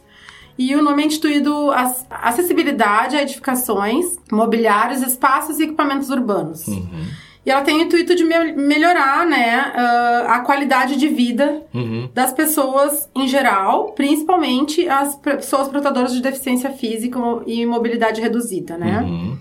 [0.58, 1.72] E o nome é instituído
[2.10, 6.68] Acessibilidade a Edificações, Mobiliários, Espaços e Equipamentos Urbanos.
[6.68, 7.06] Uhum.
[7.44, 12.08] E ela tem o intuito de me melhorar, né, uh, a qualidade de vida uhum.
[12.14, 19.02] das pessoas em geral, principalmente as pessoas portadoras de deficiência física e mobilidade reduzida, né?
[19.02, 19.38] Uhum.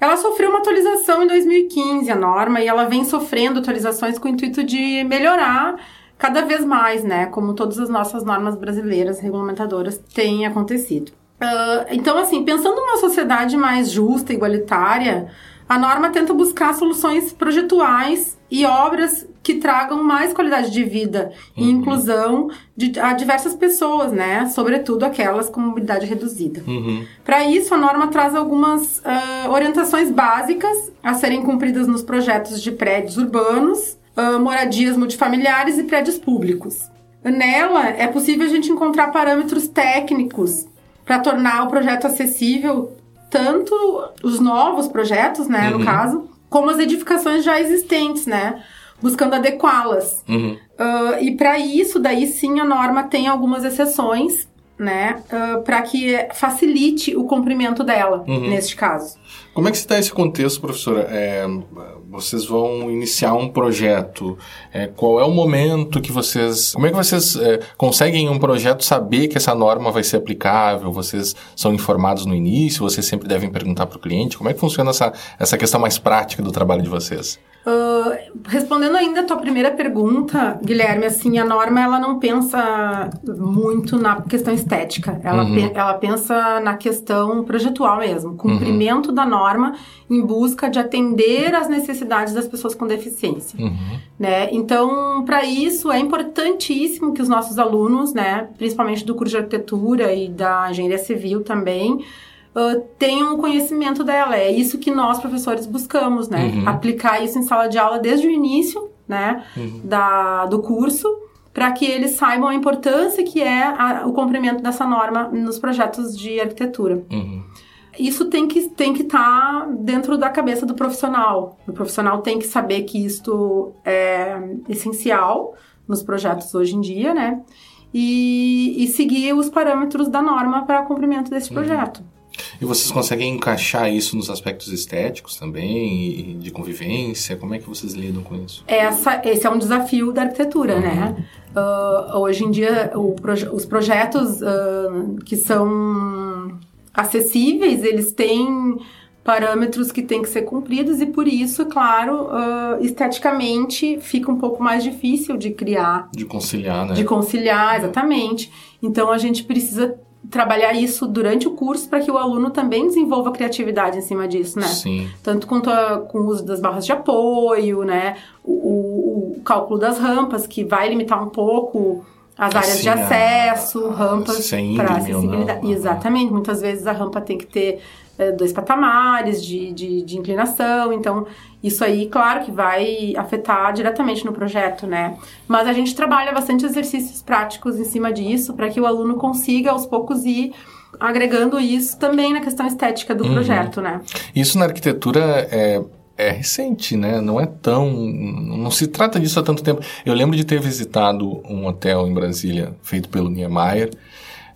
[0.00, 4.30] Ela sofreu uma atualização em 2015, a norma, e ela vem sofrendo atualizações com o
[4.32, 5.76] intuito de melhorar
[6.18, 7.26] cada vez mais, né?
[7.26, 11.12] Como todas as nossas normas brasileiras regulamentadoras têm acontecido.
[11.40, 15.28] Uh, então, assim, pensando numa sociedade mais justa, igualitária,
[15.68, 21.64] a norma tenta buscar soluções projetuais e obras que tragam mais qualidade de vida uhum.
[21.64, 24.46] e inclusão de, a diversas pessoas, né?
[24.46, 26.62] Sobretudo aquelas com mobilidade reduzida.
[26.66, 27.04] Uhum.
[27.22, 32.72] Para isso, a norma traz algumas uh, orientações básicas a serem cumpridas nos projetos de
[32.72, 36.90] prédios urbanos uh, moradias multifamiliares e prédios públicos.
[37.22, 40.66] Nela, é possível a gente encontrar parâmetros técnicos
[41.04, 42.92] para tornar o projeto acessível,
[43.30, 43.74] tanto
[44.22, 45.78] os novos projetos, né, uhum.
[45.78, 48.62] no caso, como as edificações já existentes, né?
[49.02, 50.22] Buscando adequá-las.
[50.28, 50.56] Uhum.
[50.78, 54.46] Uh, e para isso, daí sim, a norma tem algumas exceções,
[54.78, 55.16] né?
[55.32, 58.48] Uh, para que facilite o cumprimento dela, Uhum.
[58.50, 59.16] neste caso.
[59.52, 61.06] Como é que está esse contexto, professora?
[61.10, 61.46] É,
[62.10, 64.36] vocês vão iniciar um projeto.
[64.72, 66.72] É, qual é o momento que vocês.
[66.72, 70.16] Como é que vocês é, conseguem em um projeto saber que essa norma vai ser
[70.16, 70.90] aplicável?
[70.92, 72.82] Vocês são informados no início?
[72.82, 74.36] Vocês sempre devem perguntar para o cliente?
[74.36, 77.38] Como é que funciona essa, essa questão mais prática do trabalho de vocês?
[77.66, 83.98] Uh, respondendo ainda a tua primeira pergunta, Guilherme, assim, a norma ela não pensa muito
[83.98, 85.54] na questão estética, ela, Uhum.
[85.54, 89.74] pe- ela pensa na questão projetual mesmo, cumprimento da norma
[90.10, 93.58] em busca de atender às necessidades das pessoas com deficiência.
[93.58, 93.98] Uhum.
[94.18, 94.48] né?
[94.52, 100.12] Então, para isso é importantíssimo que os nossos alunos, né, principalmente do curso de arquitetura
[100.14, 102.04] e da engenharia civil também,
[102.54, 104.36] ah, tenham conhecimento dela.
[104.36, 106.52] É isso que nós professores buscamos, né?
[106.54, 106.68] Uhum.
[106.68, 109.80] Aplicar isso em sala de aula desde o início, né, Uhum.
[109.84, 111.08] da, do curso.
[111.52, 116.16] Para que eles saibam a importância que é a- o cumprimento dessa norma nos projetos
[116.18, 117.42] de arquitetura Uhum.
[117.98, 121.58] Isso tem que tem que estar dentro da cabeça do profissional.
[121.66, 124.36] O profissional tem que saber que isto é
[124.68, 125.54] essencial
[125.86, 127.40] nos projetos hoje em dia, né?
[127.92, 132.02] E, e seguir os parâmetros da norma para cumprimento desse projeto.
[132.60, 137.36] E vocês conseguem encaixar isso nos aspectos estéticos também, de convivência?
[137.36, 138.64] Como é que vocês lidam com isso?
[138.66, 141.24] Essa, esse é um desafio da arquitetura, né?
[141.54, 144.88] Ah, hoje em dia, o proje- os projetos ah,
[145.24, 146.58] que são
[146.94, 148.78] acessíveis, eles têm
[149.22, 154.62] parâmetros que têm que ser cumpridos e por isso, claro, ah, esteticamente fica um pouco
[154.62, 156.94] mais difícil de criar, De conciliar, né?
[156.94, 158.52] de conciliar, exatamente.
[158.82, 159.98] Então a gente precisa
[160.30, 164.58] trabalhar isso durante o curso para que o aluno também desenvolva criatividade em cima disso,
[164.58, 164.66] né?
[164.66, 165.08] Sim.
[165.22, 168.16] tanto quanto a- com o uso das barras de apoio, né?
[168.42, 172.04] O, o- o cálculo das rampas, que vai limitar um pouco
[172.36, 174.96] as áreas de Assim, a- acesso, rampas se é para não.
[174.96, 175.66] acessibilidade.
[175.66, 175.72] Uhum.
[175.72, 176.32] Exatamente.
[176.32, 177.80] Muitas vezes a rampa tem que ter
[178.18, 181.26] eh, dois patamares de, de, de inclinação, então
[181.62, 185.16] isso aí, claro que vai afetar diretamente no projeto, né?
[185.48, 189.70] Mas a gente trabalha bastante exercícios práticos em cima disso para que o aluno consiga
[189.72, 190.52] aos poucos ir
[191.00, 193.32] agregando isso também na questão estética do Uhum.
[193.34, 194.00] projeto, né?
[194.34, 195.82] Isso na arquitetura é,
[196.16, 197.20] é recente, né?
[197.20, 197.90] Não é tão.
[197.90, 199.82] Não se trata disso há tanto tempo.
[200.04, 203.90] Eu lembro de ter visitado um hotel em Brasília, feito pelo Niemeyer.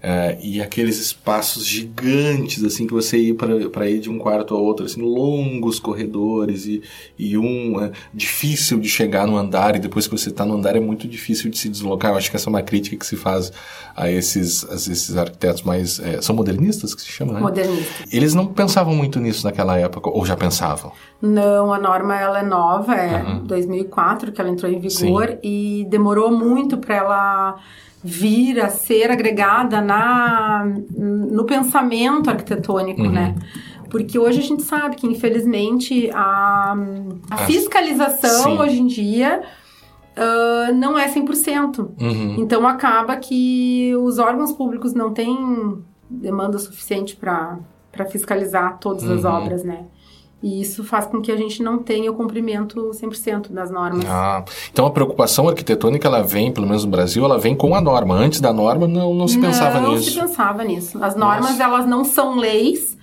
[0.03, 4.63] Eh, e aqueles espaços gigantes, assim, que você ia para ir de um quarto ao
[4.63, 6.83] outro, assim, longos corredores e,
[7.19, 10.77] e um é, difícil de chegar no andar, e depois que você está no andar
[10.77, 12.13] é muito difícil de se deslocar.
[12.13, 13.53] Eu acho que essa é uma crítica que se faz
[13.97, 15.99] a esses, a esses arquitetos mais.
[15.99, 17.41] eh, são modernistas que se chamam, né?
[17.41, 18.05] Modernista.
[18.13, 20.93] Eles não pensavam muito nisso naquela época, ou já pensavam?
[21.21, 23.45] Não, a norma ela é nova, é Aham.
[23.45, 27.57] 2004 que ela entrou em vigor e demorou muito para ela
[28.03, 30.65] vir a ser agregada na
[30.97, 33.11] no pensamento arquitetônico, Uhum.
[33.13, 33.35] né?
[33.91, 36.77] Porque hoje a gente sabe que, infelizmente, a,
[37.31, 38.59] a fiscalização sim.
[38.59, 39.43] hoje em dia
[40.17, 41.79] ah, não é 100%.
[42.01, 42.37] Uhum.
[42.39, 45.79] Então acaba que os órgãos públicos não têm
[46.11, 47.59] demanda suficiente para
[48.11, 49.31] fiscalizar todas as Uhum.
[49.31, 49.85] obras, né?
[50.41, 54.05] E isso faz com que a gente não tenha o cumprimento 100% das normas.
[54.07, 57.81] Ah, então a preocupação arquitetônica, ela vem, pelo menos no Brasil, ela vem com a
[57.81, 58.15] norma.
[58.15, 60.13] Antes da norma, não, não se pensava não nisso.
[60.13, 61.03] se pensava nisso.
[61.03, 61.63] As normas, Nossa.
[61.65, 62.97] elas não são leis,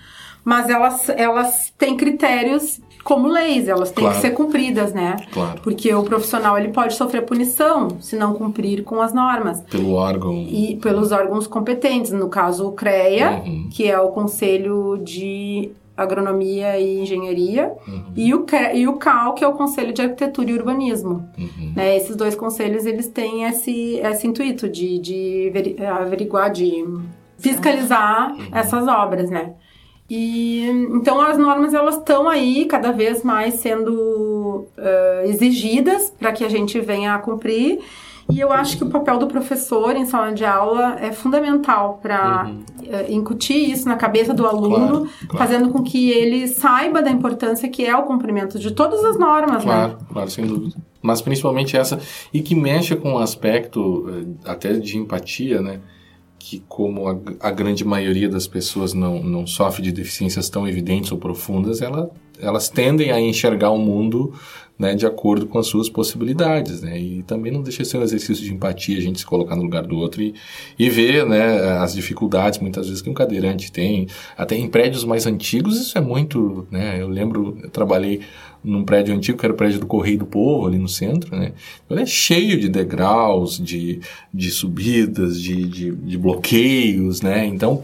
[0.45, 3.67] mas elas, elas têm critérios como leis.
[3.67, 4.15] Elas têm Claro.
[4.15, 5.17] que ser cumpridas, né?
[5.33, 5.59] Claro.
[5.61, 9.59] Porque o profissional, ele pode sofrer punição se não cumprir com as normas.
[9.69, 10.33] Pelo órgão.
[10.33, 13.67] e pelos órgãos competentes, no caso o CREA, Uhum.
[13.69, 18.03] que é o Conselho de Agronomia e Engenharia, Uhum.
[18.15, 21.27] e, o e o CAL, que é o Conselho de Arquitetura e Urbanismo.
[21.37, 21.73] Uhum.
[21.75, 26.83] Né, esses dois conselhos, eles têm esse, esse intuito de, de veri- averiguar, de
[27.37, 28.47] fiscalizar Uhum.
[28.51, 29.53] essas obras, né?
[30.09, 36.43] E então as normas elas estão aí cada vez mais sendo eh, exigidas para que
[36.43, 37.79] a gente venha a cumprir.
[38.29, 42.49] E eu acho que o papel do professor em sala de aula é fundamental para
[43.07, 44.89] incutir isso na cabeça do aluno, Uhum.
[44.89, 45.37] Claro, claro.
[45.37, 49.63] fazendo com que ele saiba da importância que é o cumprimento de todas as normas,
[49.63, 49.71] né?
[49.71, 50.75] Claro, claro, sem dúvida.
[51.01, 51.99] Mas principalmente essa,
[52.33, 55.79] e que mexe com o aspecto eh, até de empatia, né?
[56.39, 61.11] Que como a, a grande maioria das pessoas não, não sofre de deficiências tão evidentes
[61.11, 62.09] ou profundas, ela
[62.41, 64.33] elas tendem a enxergar o mundo
[64.77, 66.99] né, de acordo com as suas possibilidades, né?
[66.99, 69.63] E também não deixa de ser um exercício de empatia, a gente se colocar no
[69.63, 70.33] lugar do outro e,
[70.77, 74.07] e ver, né, as dificuldades muitas vezes que um cadeirante tem.
[74.37, 77.01] Até em prédios mais antigos isso é muito, né?
[77.01, 78.21] Eu lembro, eu trabalhei
[78.65, 81.53] num prédio antigo, que era o prédio do Correio do Povo, ali no centro, né?
[81.89, 83.99] Ele é cheio de degraus, de,
[84.33, 87.45] de subidas, de, de, de bloqueios, né?
[87.45, 87.81] Então,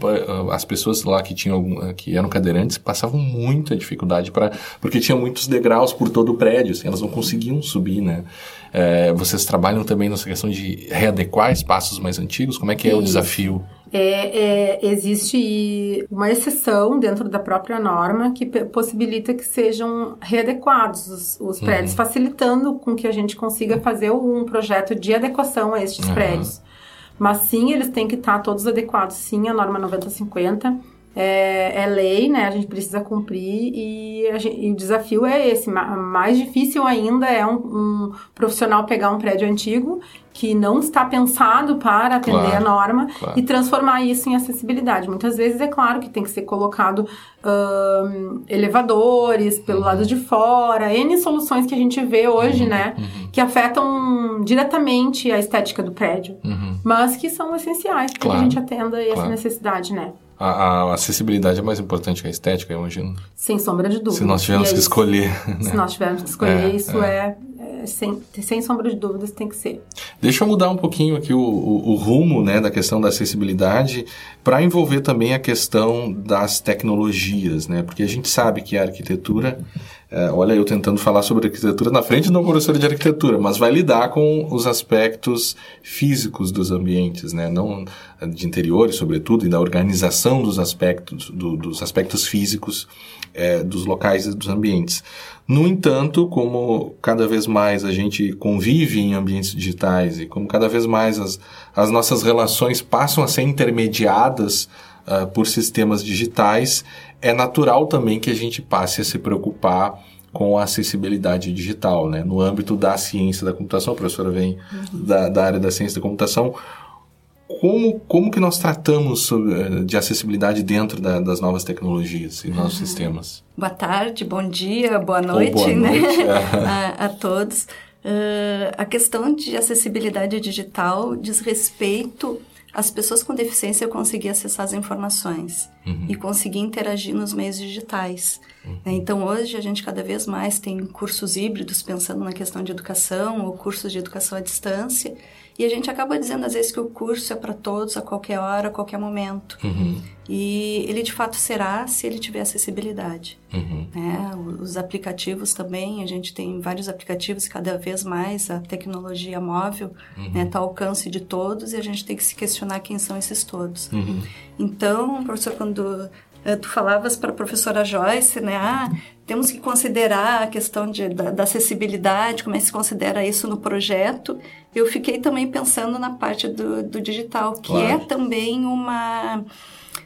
[0.50, 5.16] as pessoas lá que tinham algum, que eram cadeirantes passavam muita dificuldade para porque tinha
[5.16, 8.24] muitos degraus por todo o prédio, assim, elas não conseguiam subir, né?
[8.72, 12.56] É, vocês trabalham também nessa questão de readequar espaços mais antigos?
[12.56, 13.62] Como é que é o desafio?
[13.92, 21.38] É, é, existe uma exceção dentro da própria norma que possibilita que sejam readequados os,
[21.40, 21.66] os uhum.
[21.66, 26.14] prédios, facilitando com que a gente consiga fazer um projeto de adequação a estes uhum.
[26.14, 26.62] prédios.
[27.18, 32.28] Mas sim, eles têm que estar todos adequados, sim, à norma 9050 é, é, lei,
[32.28, 32.46] né?
[32.46, 35.70] A gente precisa cumprir e, gente, e, o desafio é esse.
[35.70, 40.00] Mais difícil ainda é um, um, profissional pegar um prédio antigo
[40.32, 43.38] que não está pensado para atender claro, a norma claro.
[43.38, 45.06] e transformar isso em acessibilidade.
[45.06, 47.06] Muitas vezes é claro que tem que ser colocado
[48.48, 49.84] elevadores pelo uhum.
[49.84, 52.94] lado de fora, N soluções que a gente vê hoje, uhum, né?
[52.96, 53.28] Uhum.
[53.30, 56.78] Que afetam diretamente a estética do prédio, uhum.
[56.82, 60.12] mas que são essenciais para claro, que a gente atenda essa necessidade, né?
[60.42, 63.14] A, a, acessibilidade é mais importante que a estética, eu imagino.
[63.36, 64.16] Sem sombra de dúvida.
[64.16, 65.28] Se nós tivermos é que escolher.
[65.46, 65.70] Né?
[65.70, 69.30] Se nós tivermos que escolher, é, isso é, é, é, sem, sem sombra de dúvidas
[69.30, 69.80] tem que ser.
[70.20, 74.04] Deixa eu mudar um pouquinho aqui o, o, o rumo né, da questão da acessibilidade
[74.42, 77.84] para envolver também a questão das tecnologias, né?
[77.84, 79.60] Porque a gente sabe que a arquitetura
[80.14, 83.56] é, olha, eu tentando falar sobre arquitetura na frente de uma professora de arquitetura, mas
[83.56, 87.48] vai lidar com os aspectos físicos dos ambientes, né?
[87.48, 87.86] Não
[88.28, 92.86] de interiores, sobretudo, e da organização dos aspectos, do, dos aspectos físicos
[93.32, 95.02] é, dos locais e dos ambientes.
[95.48, 100.68] No entanto, como cada vez mais a gente convive em ambientes digitais e como cada
[100.68, 101.40] vez mais as,
[101.74, 104.68] as nossas relações passam a ser intermediadas
[105.06, 106.84] uh, por sistemas digitais,
[107.22, 109.98] é natural também que a gente passe a se preocupar
[110.32, 112.24] com a acessibilidade digital, né?
[112.24, 115.04] No âmbito da ciência da computação, a professora vem uhum.
[115.04, 116.54] da, da, área da ciência da computação,
[117.60, 122.80] como, como que nós tratamos eh, de acessibilidade dentro da, das novas tecnologias e nossos
[122.80, 122.86] uhum.
[122.86, 123.44] sistemas?
[123.56, 125.98] Boa tarde, bom dia, boa noite, boa né?
[126.00, 126.22] Noite.
[126.66, 127.64] a, a, todos.
[128.04, 132.40] Uh, a questão de acessibilidade digital diz respeito
[132.72, 136.06] as pessoas com deficiência conseguir acessar as informações uhum.
[136.08, 138.40] e conseguir interagir nos meios digitais.
[138.64, 138.80] Uhum.
[138.84, 138.92] Né?
[138.92, 143.44] Então, hoje, a gente cada vez mais tem cursos híbridos pensando na questão de educação
[143.44, 145.14] ou cursos de educação à distância
[145.62, 148.40] e a gente acaba dizendo às vezes que o curso é para todos, a qualquer
[148.40, 149.56] hora, a qualquer momento.
[149.62, 150.02] Uhum.
[150.28, 153.38] E ele de fato será se ele tiver acessibilidade.
[153.54, 153.86] Uhum.
[153.94, 154.30] Né?
[154.60, 160.20] Os aplicativos também, a gente tem vários aplicativos cada vez mais a tecnologia móvel está
[160.20, 160.30] uhum.
[160.32, 163.44] né, ao alcance de todos e a gente tem que se questionar quem são esses
[163.44, 163.88] todos.
[163.92, 164.20] Uhum.
[164.58, 166.10] Então, professor, quando
[166.60, 168.56] tu falavas para a professora Joyce, né?
[168.56, 168.90] Ah,
[169.26, 173.46] temos que considerar a questão de, da, da, acessibilidade, como é que se considera isso
[173.46, 174.38] no projeto.
[174.74, 178.02] Eu fiquei também pensando na parte do, do digital, que é claro.
[178.02, 179.44] é também uma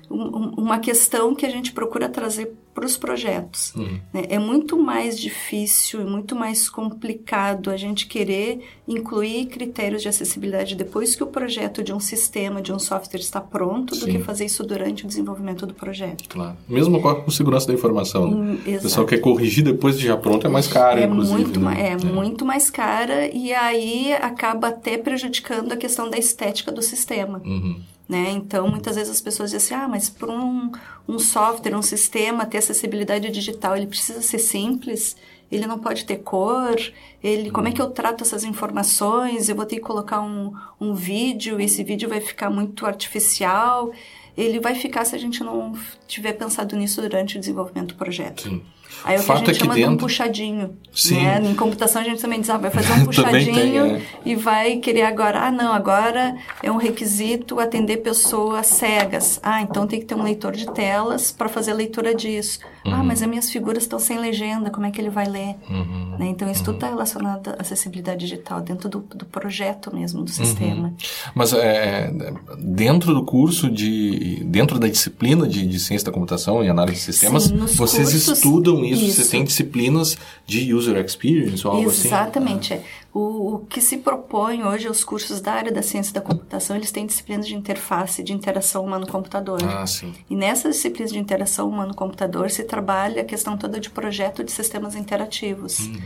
[0.09, 3.75] uma questão que a gente procura trazer para os projetos.
[3.75, 3.99] Uhum.
[4.13, 4.25] Né?
[4.29, 10.77] É muito mais difícil e muito mais complicado a gente querer incluir critérios de acessibilidade
[10.77, 14.01] depois que o projeto de um sistema, de um software está pronto, Sim.
[14.01, 16.29] do que fazer isso durante o desenvolvimento do projeto.
[16.29, 16.59] Claro.
[16.69, 18.27] Mesmo com segurança da informação.
[18.27, 21.77] Hum, o pessoal quer corrigir depois de já pronto é mais caro, é Muito, né?
[21.79, 26.83] É, é muito mais cara e aí acaba até prejudicando a questão da estética do
[26.83, 27.41] sistema.
[27.43, 27.81] Uhum.
[28.09, 28.31] Né?
[28.31, 30.71] Então, muitas vezes as pessoas dizem assim, ah, mas para um,
[31.09, 35.17] um software, um sistema ter acessibilidade digital, ele precisa ser simples,
[35.51, 36.77] ele não pode ter cor,
[37.23, 39.49] ele, como é que eu trato essas informações?
[39.49, 43.93] Eu vou ter que colocar um, um vídeo, esse vídeo vai ficar muito artificial.
[44.37, 45.73] Ele vai ficar se a gente não
[46.07, 48.43] tiver pensado nisso durante o desenvolvimento do projeto.
[48.43, 48.63] Sim.
[49.05, 49.91] Aí é o que a gente é chama dentro...
[49.91, 50.77] de um puxadinho.
[50.95, 51.23] Sim.
[51.23, 51.41] Né?
[51.45, 54.03] Em computação a gente também diz, ah, vai fazer um puxadinho tem, é.
[54.25, 59.41] e vai querer agora, ah, não, agora é um requisito atender pessoas cegas.
[59.43, 62.61] Ah, então tem que ter um leitor de telas para fazer a leitura disso.
[62.63, 62.95] Ah, uhum.
[62.95, 65.57] Ah, mas as minhas figuras estão sem legenda, como é que ele vai ler?
[65.69, 66.17] Uhum.
[66.19, 66.29] Né?
[66.29, 66.67] Então isso uhum.
[66.67, 70.95] tudo está relacionado à acessibilidade digital, dentro do, do projeto mesmo, do sistema.
[71.35, 72.13] Mas é,
[72.59, 76.99] dentro do curso de, dentro da disciplina de, de ciência ciência da computação e análise
[76.99, 80.17] de sistemas, Sim, vocês cursos, estudam isso, isso, você tem disciplinas
[80.47, 82.75] de user experience ou algo Exatamente, assim?
[82.75, 82.75] Exatamente.
[82.75, 82.83] É.
[83.13, 86.91] O, o, que se propõe hoje, os cursos da área da ciência da computação, eles
[86.91, 89.63] têm disciplinas de interface, de interação humano-computador.
[89.65, 90.13] Ah, sim.
[90.29, 94.95] E nessas disciplinas de interação humano-computador se trabalha a questão toda de projeto de sistemas
[94.95, 95.79] interativos.
[95.81, 95.97] Uhum.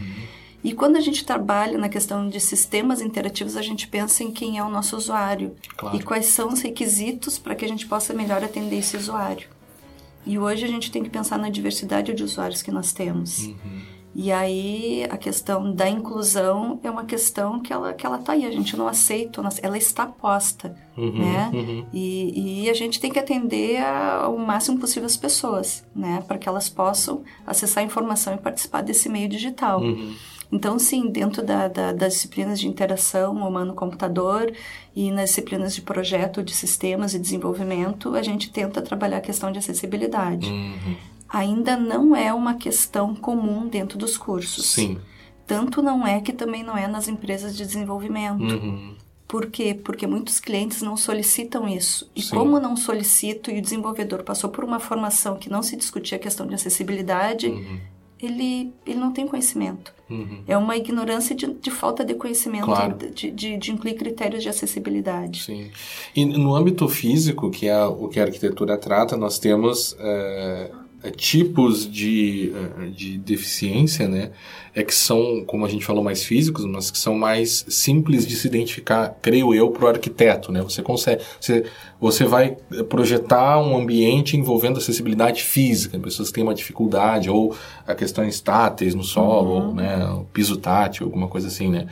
[0.62, 4.58] E quando a gente trabalha na questão de sistemas interativos, a gente pensa em quem
[4.58, 5.96] é o nosso usuário claro.
[5.96, 9.48] e quais são os requisitos para que a gente possa melhor atender esse usuário.
[10.26, 13.46] E hoje a gente tem que pensar na diversidade de usuários que nós temos.
[13.46, 14.00] Uhum.
[14.14, 18.44] E aí a questão da inclusão é uma questão que ela que ela tá aí,
[18.44, 21.50] a gente não aceita, ela está posta, uhum, né?
[21.54, 21.86] Uhum.
[21.92, 26.24] E, e, a gente tem que atender ao máximo possível as pessoas, né?
[26.26, 29.80] Para que elas possam acessar a informação e participar desse meio digital.
[29.80, 30.12] Uhum.
[30.52, 34.52] Então, sim, dentro da, da, das disciplinas de interação humano-computador
[34.94, 39.52] e nas disciplinas de projeto de sistemas e desenvolvimento, a gente tenta trabalhar a questão
[39.52, 40.50] de acessibilidade.
[40.50, 40.96] Uhum.
[41.28, 44.66] Ainda não é uma questão comum dentro dos cursos.
[44.66, 44.98] Sim.
[45.46, 48.42] Tanto não é que também não é nas empresas de desenvolvimento.
[48.42, 48.96] Uhum.
[49.28, 49.72] Por quê?
[49.72, 52.10] Porque muitos clientes não solicitam isso.
[52.16, 52.34] E Sim.
[52.34, 56.20] como não solicito e o desenvolvedor passou por uma formação que não se discutia a
[56.20, 57.78] questão de acessibilidade, uhum
[58.22, 59.92] ele, ele não tem conhecimento.
[60.08, 60.42] Uhum.
[60.46, 62.96] É uma ignorância de, de falta de conhecimento, claro.
[63.14, 65.44] de, de, de, incluir critérios de acessibilidade.
[65.44, 65.70] Sim.
[66.14, 70.70] E no âmbito físico, que é o que a arquitetura trata, nós temos é,
[71.16, 72.52] tipos de,
[72.94, 74.32] de deficiência, né?
[74.74, 78.36] É que são, como a gente falou, mais físicos, mas que são mais simples de
[78.36, 80.62] se identificar, creio eu, para o arquiteto, né?
[80.62, 81.64] Você consegue, você,
[82.00, 82.56] você vai
[82.88, 87.54] projetar um ambiente envolvendo acessibilidade física, pessoas que têm uma dificuldade, ou
[87.86, 89.68] a questões táteis no solo, uhum.
[89.68, 91.86] ou, né, o piso tátil, alguma coisa assim, né?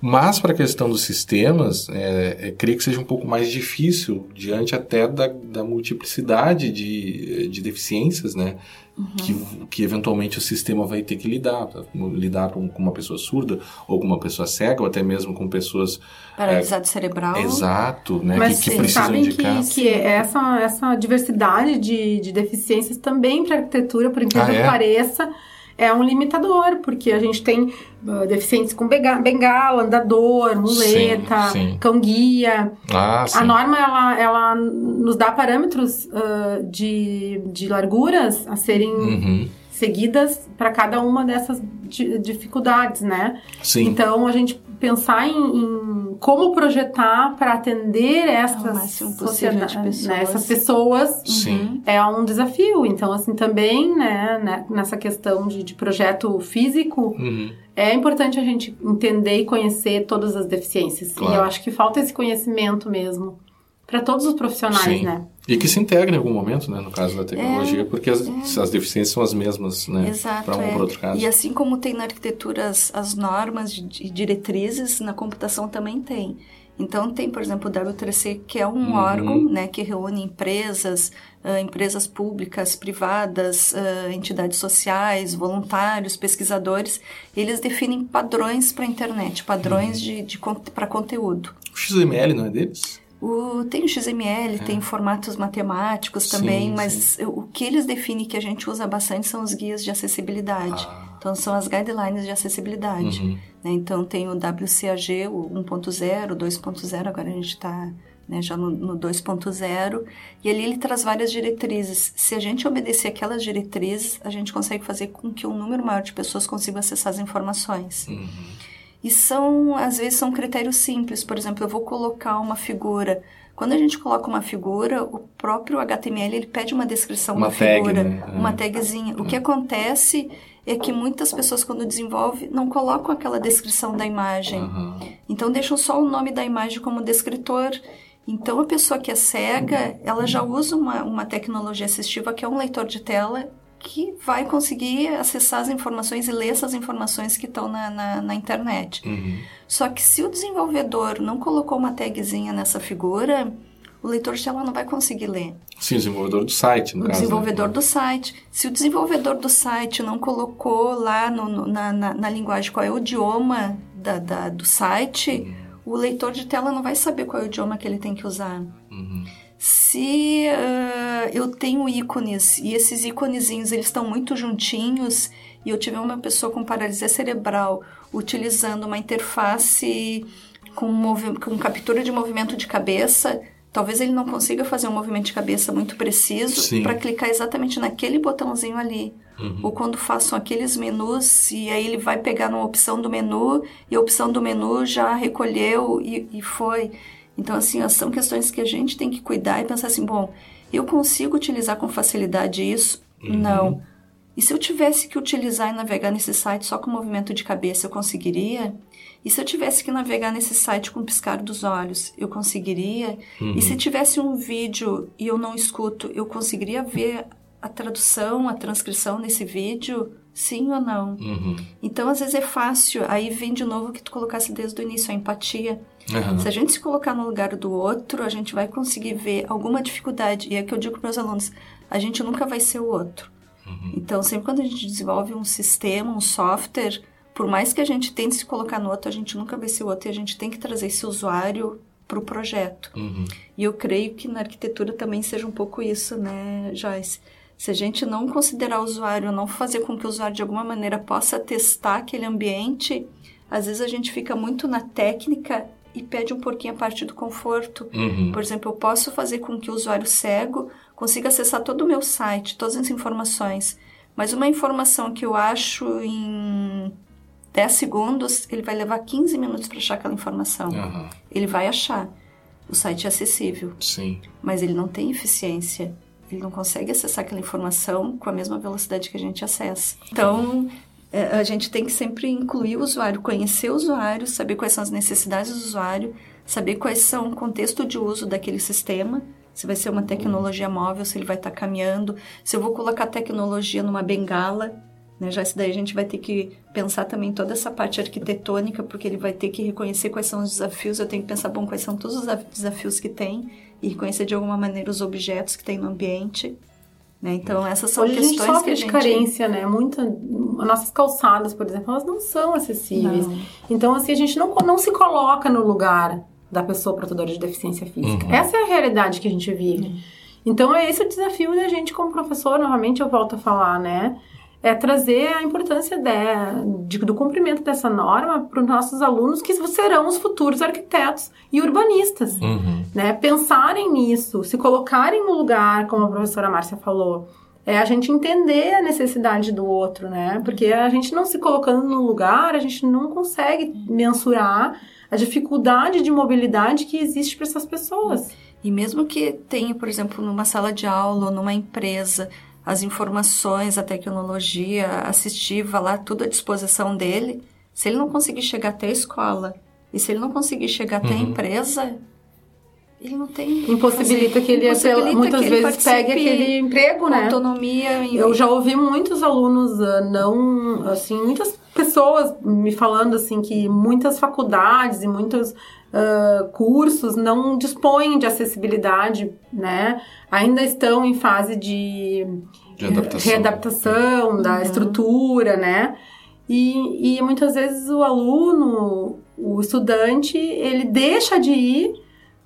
[0.00, 4.28] Mas para a questão dos sistemas, é, é, creio que seja um pouco mais difícil,
[4.34, 8.56] diante até da, da multiplicidade de, de deficiências, né?
[8.96, 9.06] Uhum.
[9.16, 13.58] Que, que eventualmente o sistema vai ter que lidar, lidar com, com, uma pessoa surda,
[13.88, 15.98] ou com uma pessoa cega, ou até mesmo com pessoas...
[16.36, 17.36] Paralisado é, cerebral.
[17.38, 18.36] Exato, né?
[18.36, 19.62] Mas que, que precisam sabem indicar.
[19.64, 24.54] Que, que essa, essa diversidade de, de deficiências também para a arquitetura, por incrível ah,
[24.54, 24.62] é?
[24.62, 25.34] que pareça
[25.76, 27.72] é um limitador, porque a gente tem
[28.06, 31.78] uh, deficientes com bengala, andador, muleta, sim, sim.
[31.78, 32.72] cão-guia.
[32.92, 38.92] Ah, a norma, ela, ela nos dá parâmetros uh, de, de larguras a serem...
[38.92, 41.60] Uhum seguidas para cada uma dessas
[42.22, 43.42] dificuldades, né?
[43.60, 43.88] Sim.
[43.88, 51.22] Então a gente pensar em, em como projetar para atender essas sociedades, né, essas pessoas
[51.24, 51.82] Sim.
[51.86, 52.84] é um desafio.
[52.84, 57.16] Então assim também, né, né nessa questão de, de projeto físico.
[57.18, 57.50] Uhum.
[57.74, 61.12] É importante a gente entender e conhecer todas as deficiências.
[61.12, 61.32] Claro.
[61.32, 63.38] E eu acho que falta esse conhecimento mesmo
[63.86, 65.04] para todos os profissionais, Sim.
[65.04, 65.26] né?
[65.46, 68.26] E que se integra em algum momento, né, no caso da tecnologia, é, porque as,
[68.26, 68.60] é.
[68.62, 70.10] as, deficiências são as mesmas, né,
[70.42, 70.66] para um é.
[70.66, 71.20] ou para outro caso.
[71.20, 76.38] E assim como tem na arquitetura as, as normas e diretrizes, na computação também tem.
[76.78, 78.94] Então tem, por exemplo, o W3C, que é um uhum.
[78.94, 81.12] órgão, né, que reúne empresas,
[81.44, 87.00] uh, empresas públicas, privadas, uh, entidades sociais, voluntários, pesquisadores.
[87.36, 90.04] Eles definem padrões para a internet, padrões uhum.
[90.04, 90.38] de, de
[90.74, 91.54] para conteúdo.
[91.72, 93.03] O XML não é deles?
[93.20, 94.58] O, tem o XML, é.
[94.58, 97.24] tem formatos matemáticos também, sim, mas sim.
[97.24, 100.86] o que eles definem que a gente usa bastante são os guias de acessibilidade.
[100.88, 101.14] Ah.
[101.18, 103.22] Então, são as guidelines de acessibilidade.
[103.22, 103.38] Uhum.
[103.64, 103.70] Né?
[103.70, 107.90] Então, tem o WCAG, o 1.0, 2.0, agora a gente está
[108.28, 110.04] né, já no, no 2.0,
[110.42, 112.12] e ali ele traz várias diretrizes.
[112.16, 116.02] Se a gente obedecer aquelas diretrizes, a gente consegue fazer com que um número maior
[116.02, 118.06] de pessoas consiga acessar as informações.
[118.08, 118.28] Uhum.
[119.04, 121.22] E são, às vezes, são critérios simples.
[121.22, 123.22] Por exemplo, eu vou colocar uma figura.
[123.54, 127.54] Quando a gente coloca uma figura, o próprio HTML ele pede uma descrição uma da
[127.54, 128.24] tag, figura, né?
[128.32, 128.52] uma é.
[128.54, 129.14] tagzinha.
[129.18, 130.30] O que acontece
[130.66, 134.62] é que muitas pessoas, quando desenvolvem, não colocam aquela descrição da imagem.
[134.62, 134.98] Uhum.
[135.28, 137.72] Então, deixam só o nome da imagem como descritor.
[138.26, 142.48] Então, a pessoa que é cega, ela já usa uma, uma tecnologia assistiva que é
[142.48, 143.50] um leitor de tela
[143.84, 148.34] que vai conseguir acessar as informações e ler essas informações que estão na, na, na
[148.34, 149.06] internet.
[149.06, 149.38] Uhum.
[149.68, 153.52] Só que se o desenvolvedor não colocou uma tagzinha nessa figura,
[154.02, 155.54] o leitor de tela não vai conseguir ler.
[155.78, 157.20] Sim, o desenvolvedor do site, no o caso.
[157.20, 157.26] Né?
[157.26, 157.74] desenvolvedor né?
[157.74, 158.34] do site.
[158.50, 162.84] Se o desenvolvedor do site não colocou lá no, no, na, na, na, linguagem qual
[162.84, 165.30] é o idioma da, da do site,
[165.86, 165.92] uhum.
[165.92, 168.26] o leitor de tela não vai saber qual é o idioma que ele tem que
[168.26, 168.62] usar.
[168.90, 169.24] Uhum.
[169.66, 175.30] Se uh, eu tenho ícones e esses íconezinhos eles estão muito juntinhos
[175.64, 180.26] e eu tiver uma pessoa com paralisia cerebral utilizando uma interface
[180.74, 183.40] com, com captura de movimento de cabeça,
[183.72, 188.18] talvez ele não consiga fazer um movimento de cabeça muito preciso para clicar exatamente naquele
[188.18, 189.14] botãozinho ali.
[189.38, 189.60] Uhum.
[189.62, 193.96] Ou quando façam aqueles menus e aí ele vai pegar numa opção do menu e
[193.96, 196.90] a opção do menu já recolheu e, e foi.
[197.36, 200.32] Então, assim, são questões que a gente tem que cuidar e pensar assim, bom,
[200.72, 203.02] eu consigo utilizar com facilidade isso?
[203.22, 203.36] Uhum.
[203.36, 203.82] Não.
[204.36, 207.86] E se eu tivesse que utilizar e navegar nesse site só com movimento de cabeça,
[207.86, 208.74] eu conseguiria?
[209.24, 213.18] E se eu tivesse que navegar nesse site com piscar dos olhos, eu conseguiria?
[213.40, 213.54] Uhum.
[213.56, 217.26] E se tivesse um vídeo e eu não escuto, eu conseguiria ver
[217.62, 220.12] a tradução, a transcrição desse vídeo?
[220.34, 221.14] Sim ou não?
[221.14, 221.56] Uhum.
[221.80, 223.04] Então, às vezes é fácil.
[223.08, 225.80] Aí vem de novo o que tu colocasse desde o início, a empatia.
[226.12, 226.40] Uhum.
[226.40, 229.80] Se a gente se colocar no lugar do outro, a gente vai conseguir ver alguma
[229.80, 230.48] dificuldade.
[230.50, 231.52] E é que eu digo para meus alunos:
[231.88, 233.30] a gente nunca vai ser o outro.
[233.64, 233.92] Uhum.
[233.96, 237.00] Então, sempre quando a gente desenvolve um sistema, um software,
[237.32, 239.84] por mais que a gente tente se colocar no outro, a gente nunca vai ser
[239.84, 242.90] o outro e a gente tem que trazer esse usuário para o projeto.
[242.96, 243.24] Uhum.
[243.56, 247.20] E eu creio que na arquitetura também seja um pouco isso, né, Joyce?
[247.64, 250.62] Se a gente não considerar o usuário, não fazer com que o usuário de alguma
[250.62, 253.06] maneira possa testar aquele ambiente,
[253.50, 257.14] às vezes a gente fica muito na técnica e pede um pouquinho a parte do
[257.14, 257.88] conforto.
[257.94, 258.32] Uhum.
[258.32, 262.02] Por exemplo, eu posso fazer com que o usuário cego consiga acessar todo o meu
[262.02, 263.78] site, todas as informações,
[264.14, 266.92] mas uma informação que eu acho em
[267.54, 270.68] 10 segundos, ele vai levar 15 minutos para achar aquela informação.
[270.68, 271.08] Uhum.
[271.30, 272.10] Ele vai achar.
[272.68, 273.72] O site é acessível.
[273.80, 274.20] Sim.
[274.42, 275.94] Mas ele não tem eficiência.
[276.34, 279.96] Ele não consegue acessar aquela informação com a mesma velocidade que a gente acessa.
[280.10, 280.68] Então,
[281.12, 284.82] é, a gente tem que sempre incluir o usuário, conhecer o usuário, saber quais são
[284.82, 289.22] as necessidades do usuário, saber quais são o contexto de uso daquele sistema,
[289.54, 293.06] se vai ser uma tecnologia móvel, se ele vai estar caminhando, se eu vou colocar
[293.06, 294.74] tecnologia numa bengala,
[295.18, 295.30] né?
[295.30, 299.06] Já isso daí a gente vai ter que pensar também toda essa parte arquitetônica, porque
[299.06, 300.98] ele vai ter que reconhecer quais são os desafios.
[300.98, 303.50] Eu tenho que pensar, bom, quais são todos os desafios que tem
[303.80, 306.56] e reconhecer de alguma maneira os objetos que tem no ambiente.
[307.22, 307.34] Né?
[307.34, 308.86] Então, essas são Hoje questões a gente que a gente...
[308.86, 309.64] de carência, né?
[309.64, 310.04] Muita...
[310.04, 313.26] Nossas calçadas, por exemplo, elas não são acessíveis.
[313.26, 313.38] Não.
[313.70, 317.86] Então, assim, a gente não, não se coloca no lugar da pessoa portadora de deficiência
[317.86, 318.26] física.
[318.26, 318.32] Uhum.
[318.32, 319.86] Essa é a realidade que a gente vive.
[319.86, 319.98] Uhum.
[320.44, 322.58] Então, é esse o desafio da gente como professor.
[322.58, 324.18] Novamente, eu volto a falar, né?
[324.64, 329.52] É trazer a importância de, de do cumprimento dessa norma para os nossos alunos que
[329.52, 332.82] serão os futuros arquitetos e urbanistas, uhum.
[332.94, 333.12] né?
[333.12, 337.28] Pensarem nisso, se colocarem no lugar, como a professora Márcia falou,
[337.66, 340.40] é a gente entender a necessidade do outro, né?
[340.42, 346.00] Porque a gente não se colocando no lugar, a gente não consegue mensurar a dificuldade
[346.00, 348.30] de mobilidade que existe para essas pessoas.
[348.62, 352.30] E mesmo que tenha, por exemplo, numa sala de aula ou numa empresa,
[352.64, 357.42] as informações, a tecnologia assistiva lá, tudo à disposição dele.
[357.72, 359.54] Se ele não conseguir chegar até a escola
[359.92, 361.14] e se ele não conseguir chegar até uhum.
[361.14, 361.96] a empresa,
[363.00, 363.70] ele não tem.
[363.70, 367.24] Impossibilita que ele, impossibilita muitas que vezes ele pegue aquele emprego, né?
[367.24, 368.06] Autonomia.
[368.06, 374.18] Eu já ouvi muitos alunos uh, não, assim, muitas pessoas me falando assim que muitas
[374.18, 375.54] faculdades e muitos
[375.94, 380.00] uh, cursos não dispõem de acessibilidade, né?
[380.30, 382.26] Ainda estão em fase de,
[382.76, 383.32] de adaptação.
[383.32, 384.62] readaptação da uhum.
[384.62, 385.96] estrutura, né?
[386.48, 391.94] E, e muitas vezes o aluno, o estudante, ele deixa de ir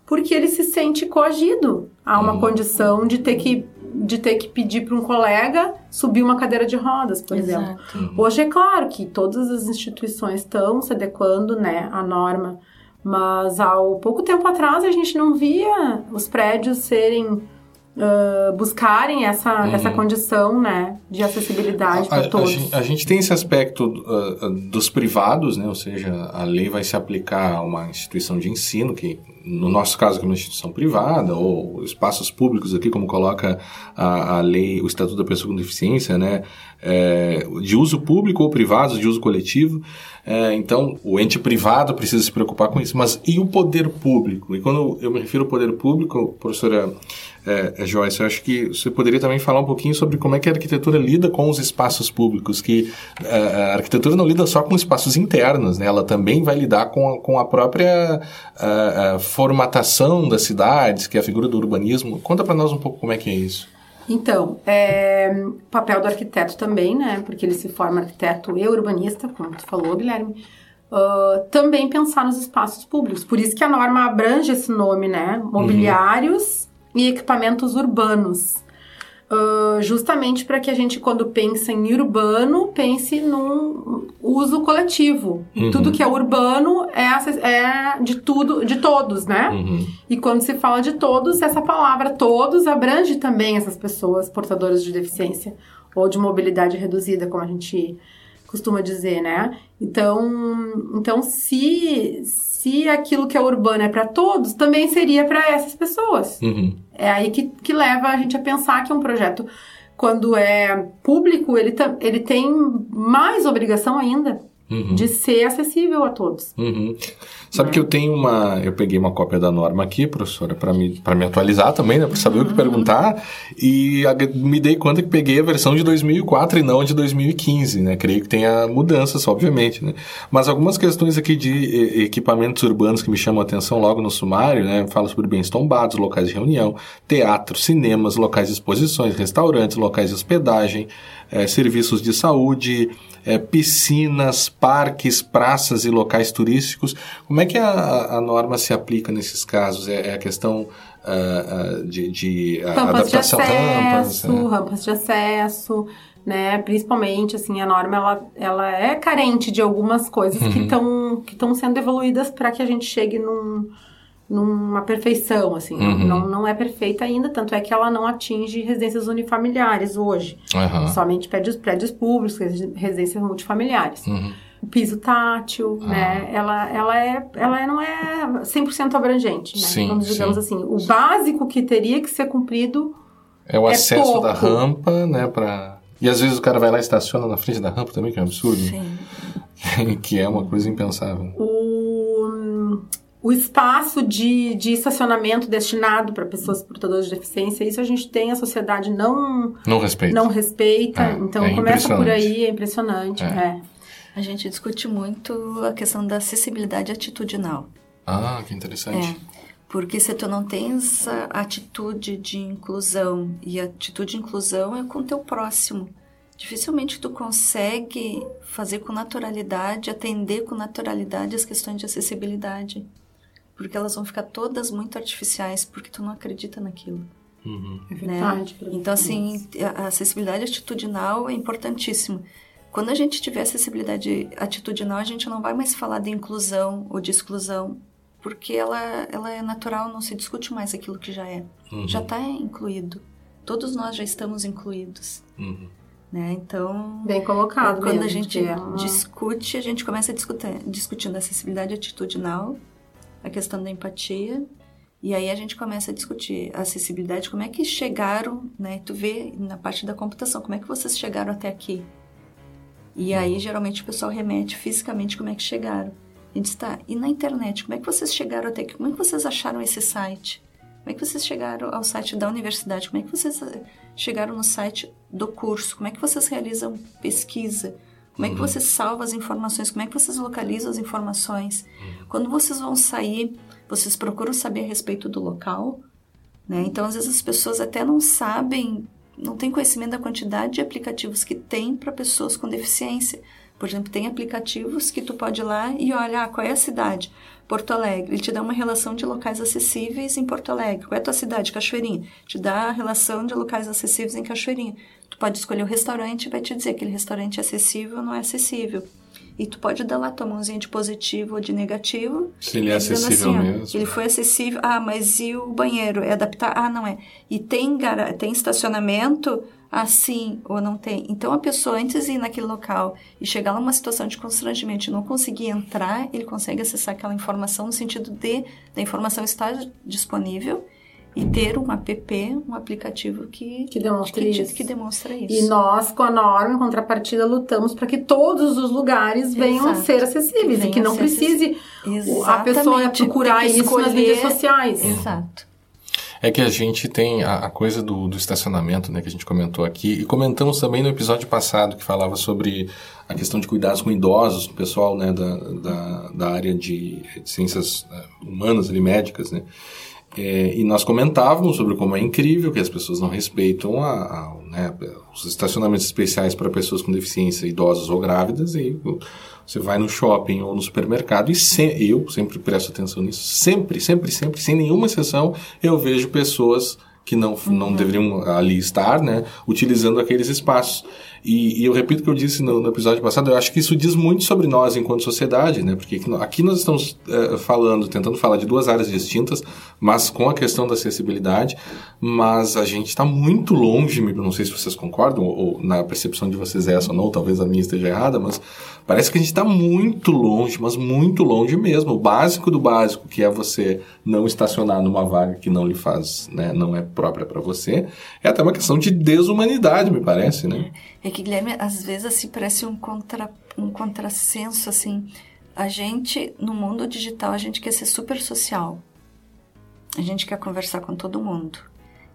[0.07, 2.41] porque ele se sente coagido a uma uhum.
[2.41, 6.77] condição de ter que de ter que pedir para um colega subir uma cadeira de
[6.77, 7.65] rodas, por Exato.
[7.65, 7.83] exemplo.
[7.95, 8.15] Uhum.
[8.19, 12.61] Hoje é claro que todas as instituições estão se adequando, né, à norma
[13.03, 17.43] mas há pouco tempo atrás a gente não via os prédios serem
[17.99, 19.75] Uh, buscarem essa, uhum.
[19.75, 22.49] essa condição né, de acessibilidade para todos.
[22.49, 26.69] A gente, a gente, tem esse aspecto uh, dos privados, né, ou seja, a lei
[26.69, 30.35] vai se aplicar a uma instituição de ensino, que no nosso caso, que é uma
[30.35, 33.59] instituição privada, ou espaços públicos aqui, como coloca
[33.97, 36.43] a, a lei, o Estatuto da Pessoa com Deficiência, né,
[36.81, 39.83] é, de uso público ou privado, de uso coletivo.
[40.31, 42.95] É, então, o ente privado precisa se preocupar com isso.
[42.95, 44.55] Mas e o poder público?
[44.55, 46.93] E quando eu me refiro ao poder público, professora
[47.47, 50.39] é, é, Joyce, eu acho que você poderia também falar um pouquinho sobre como é
[50.39, 52.93] que a arquitetura lida com os espaços públicos, que
[53.25, 53.39] é,
[53.73, 55.87] a arquitetura não lida só com espaços internos, né?
[55.87, 58.21] ela também vai lidar com a, com a própria
[58.55, 62.21] a, a formatação das cidades, que é a figura do urbanismo.
[62.21, 63.67] Conta para nós um pouco como é que é isso.
[64.09, 67.23] Então, é, papel do arquiteto também, né?
[67.27, 70.45] Porque ele se forma arquiteto e urbanista, como tu falou, Guilherme.
[70.91, 73.23] Uh, também pensar nos espaços públicos.
[73.23, 75.39] Por isso que a norma abrange esse nome, né?
[75.45, 77.01] Mobiliários uhum.
[77.03, 78.57] e equipamentos urbanos.
[79.31, 85.45] Uh, justamente para que a gente, quando pensa em urbano, pense num uso coletivo.
[85.55, 85.71] Uhum.
[85.71, 89.51] Tudo que é urbano é, é, de tudo, de todos, né?
[89.51, 89.87] Uhum.
[90.09, 94.93] E quando se fala de todos, essa palavra todos abrange também essas pessoas portadoras de
[94.93, 95.55] deficiência
[95.95, 97.99] ou de mobilidade reduzida, como a gente
[98.49, 99.57] costuma dizer, né?
[99.81, 105.77] Então, então se se aquilo que é urbano é para todos, também seria para essas
[105.77, 106.41] pessoas.
[106.43, 106.75] Uhum.
[106.93, 109.47] É aí que, que leva a gente a pensar que um projeto
[109.97, 112.51] quando é público, ele, ele tem
[112.91, 114.95] mais obrigação ainda uhum.
[114.95, 116.53] de ser acessível a todos.
[116.57, 116.97] Uhum.
[117.51, 118.61] Sabe que eu tenho uma.
[118.63, 122.07] Eu peguei uma cópia da norma aqui, professora, para me, me atualizar também, né?
[122.07, 122.43] Para saber uhum.
[122.43, 122.57] o que uhum.
[122.57, 123.23] perguntar.
[123.61, 126.95] E a, me dei conta que peguei a versão de 2004 e não a de
[126.95, 127.97] 2015, né?
[127.97, 129.95] Creio que tenha mudanças, obviamente, né?
[130.31, 134.65] Mas algumas questões aqui de equipamentos urbanos que me chamam a atenção logo no sumário,
[134.65, 134.87] né?
[134.89, 136.77] Fala sobre bens tombados, locais de reunião,
[137.07, 140.89] teatro, cinemas, locais de exposições, restaurantes, locais de hospedagem,
[141.31, 142.91] é, serviços de saúde,
[143.25, 146.95] é, piscinas, parques, praças e locais turísticos.
[147.27, 149.89] Como é que a, a norma se aplica nesses casos?
[149.89, 154.49] É, é a questão uh, uh, de, de uh, adaptação de acesso, rampas, é.
[154.49, 155.87] rampas de acesso,
[156.25, 156.59] né?
[156.59, 160.53] Principalmente, assim, a norma ela, ela é carente de algumas coisas uhum.
[160.53, 163.69] que estão que estão sendo evoluídas para que a gente chegue num
[164.29, 165.75] numa perfeição, assim.
[165.75, 166.07] Uhum.
[166.07, 170.39] Não, não é perfeita ainda, tanto é que ela não atinge residências unifamiliares hoje.
[170.55, 170.89] Uhum.
[170.89, 174.07] Somente prédios, prédios públicos, residências multifamiliares.
[174.07, 174.33] Uhum.
[174.61, 176.31] O piso tátil, né?
[176.33, 179.67] Ela, ela, é, ela não é 100% abrangente, né?
[179.67, 180.41] Sim, Vamos digamos sim.
[180.41, 180.65] assim.
[180.65, 182.95] O básico que teria que ser cumprido
[183.47, 184.21] é o é acesso pouco.
[184.21, 185.27] da rampa, né?
[185.29, 185.79] Pra...
[186.01, 188.19] E às vezes o cara vai lá e estaciona na frente da rampa também, que
[188.19, 188.61] é um absurdo.
[188.61, 188.99] Sim.
[190.03, 191.33] que é uma coisa impensável.
[191.37, 191.58] O
[193.21, 198.31] o espaço de, de estacionamento destinado para pessoas portadoras de deficiência, isso a gente tem,
[198.31, 200.15] a sociedade não não respeita.
[200.15, 201.03] Não respeita.
[201.03, 203.25] É, então é começa por aí, é impressionante.
[203.25, 203.27] É.
[203.27, 203.61] É.
[204.15, 207.69] A gente discute muito a questão da acessibilidade atitudinal.
[208.07, 209.09] Ah, que interessante.
[209.09, 209.17] É,
[209.69, 214.85] porque se tu não tens a atitude de inclusão, e a atitude de inclusão é
[214.85, 215.89] com o teu próximo,
[216.37, 222.87] dificilmente tu consegue fazer com naturalidade, atender com naturalidade as questões de acessibilidade
[223.59, 227.05] porque elas vão ficar todas muito artificiais, porque tu não acredita naquilo.
[227.45, 227.81] Uhum.
[227.91, 228.01] É né?
[228.01, 228.57] verdade.
[228.71, 232.23] Então, assim, a acessibilidade atitudinal é importantíssima.
[232.71, 237.01] Quando a gente tiver acessibilidade atitudinal, a gente não vai mais falar de inclusão ou
[237.01, 237.79] de exclusão,
[238.23, 241.45] porque ela, ela é natural, não se discute mais aquilo que já é.
[241.73, 241.89] Uhum.
[241.89, 243.03] Já está incluído.
[243.45, 245.25] Todos nós já estamos incluídos.
[245.37, 245.69] Uhum.
[246.13, 246.33] Né?
[246.33, 247.81] Então, bem colocado.
[247.81, 252.57] Quando mesmo, a gente é discute, a gente começa a discutir, discutindo acessibilidade atitudinal
[253.23, 254.45] a questão da empatia.
[255.03, 258.81] E aí a gente começa a discutir a acessibilidade, como é que chegaram, né?
[258.85, 261.85] Tu vê na parte da computação, como é que vocês chegaram até aqui?
[262.97, 265.93] E aí geralmente o pessoal remete fisicamente como é que chegaram.
[266.35, 268.75] A gente está, e na internet, como é que vocês chegaram até aqui?
[268.75, 270.43] Como é que vocês acharam esse site?
[270.89, 272.91] Como é que vocês chegaram ao site da universidade?
[272.91, 273.63] Como é que vocês eh,
[273.95, 275.77] chegaram no site do curso?
[275.77, 277.77] Como é que vocês realizam pesquisa?
[278.19, 278.49] Como é que uhum.
[278.49, 279.71] você salva as informações?
[279.71, 281.65] Como é que vocês localizam as informações?
[281.65, 282.07] Uhum.
[282.09, 285.79] Quando vocês vão sair, vocês procuram saber a respeito do local,
[286.49, 286.65] né?
[286.67, 291.23] Então, às vezes as pessoas até não sabem, não têm conhecimento da quantidade de aplicativos
[291.23, 293.23] que tem para pessoas com deficiência.
[293.57, 296.57] Por exemplo, tem aplicativos que tu pode ir lá e olhar ah, qual é a
[296.57, 297.13] cidade.
[297.47, 300.89] Porto Alegre, ele te dá uma relação de locais acessíveis em Porto Alegre.
[300.89, 301.53] Qual é a tua cidade?
[301.53, 302.03] Cachoeirinha.
[302.27, 304.75] Te dá a relação de locais acessíveis em Cachoeirinha.
[305.19, 308.05] Tu pode escolher o restaurante e vai te dizer que aquele restaurante é acessível ou
[308.05, 308.85] não é acessível.
[309.37, 312.33] E tu pode dar lá tua mãozinha de positivo ou de negativo.
[312.41, 313.79] Se ele é acessível assim, mesmo.
[313.79, 314.61] Ele foi acessível.
[314.63, 316.05] Ah, mas e o banheiro?
[316.05, 316.53] É adaptar?
[316.57, 316.99] Ah, não é.
[317.29, 317.77] E tem,
[318.17, 319.43] tem estacionamento?
[319.71, 321.05] assim ou não tem.
[321.11, 324.91] Então a pessoa antes de ir naquele local e chegar numa situação de constrangimento e
[324.91, 329.55] não conseguir entrar, ele consegue acessar aquela informação no sentido de da informação estar
[329.85, 330.67] disponível
[331.19, 334.55] e ter um app, um aplicativo que, que, demonstra, que, isso.
[334.55, 335.47] que demonstra isso.
[335.47, 339.81] E nós, com a norma, em contrapartida, lutamos para que todos os lugares venham Exato.
[339.81, 341.57] a ser acessíveis que e que não precise
[342.25, 344.85] a pessoa procurar isso nas mídias sociais.
[344.85, 345.49] Exato.
[346.23, 349.27] É que a gente tem a, a coisa do, do, estacionamento, né, que a gente
[349.27, 352.69] comentou aqui, e comentamos também no episódio passado que falava sobre
[353.09, 357.23] a questão de cuidados com idosos, o pessoal né, da, da, da área de, de
[357.25, 359.43] ciências né, humanas e médicas, né,
[360.17, 364.37] é, e nós comentávamos sobre como é incrível que as pessoas não respeitam a, a,
[364.51, 364.75] né,
[365.15, 368.77] os estacionamentos especiais para pessoas com deficiência, idosas ou grávidas, e
[369.47, 373.81] você vai no shopping ou no supermercado, e se, eu sempre presto atenção nisso, sempre,
[373.81, 377.55] sempre, sempre, sem nenhuma exceção, eu vejo pessoas que não, uhum.
[377.55, 380.85] não deveriam ali estar, né, utilizando aqueles espaços.
[381.25, 383.59] E, e, eu repito o que eu disse no, no, episódio passado, eu acho que
[383.59, 385.75] isso diz muito sobre nós enquanto sociedade, né?
[385.75, 389.43] Porque aqui nós estamos é, falando, tentando falar de duas áreas distintas,
[389.81, 391.57] mas com a questão da acessibilidade,
[391.99, 396.29] mas a gente está muito longe, não sei se vocês concordam, ou, ou na percepção
[396.29, 398.41] de vocês é essa ou não, talvez a minha esteja errada, mas
[398.89, 401.93] parece que a gente está muito longe, mas muito longe mesmo.
[401.93, 406.27] O básico do básico, que é você não estacionar numa vaga que não lhe faz,
[406.33, 407.87] né, não é própria para você,
[408.25, 410.73] é até uma questão de desumanidade, me parece, né?
[411.05, 415.07] É que, Guilherme, às vezes assim parece um, contra, um contrassenso, assim.
[415.55, 418.79] A gente, no mundo digital, a gente quer ser super social.
[419.99, 421.59] A gente quer conversar com todo mundo.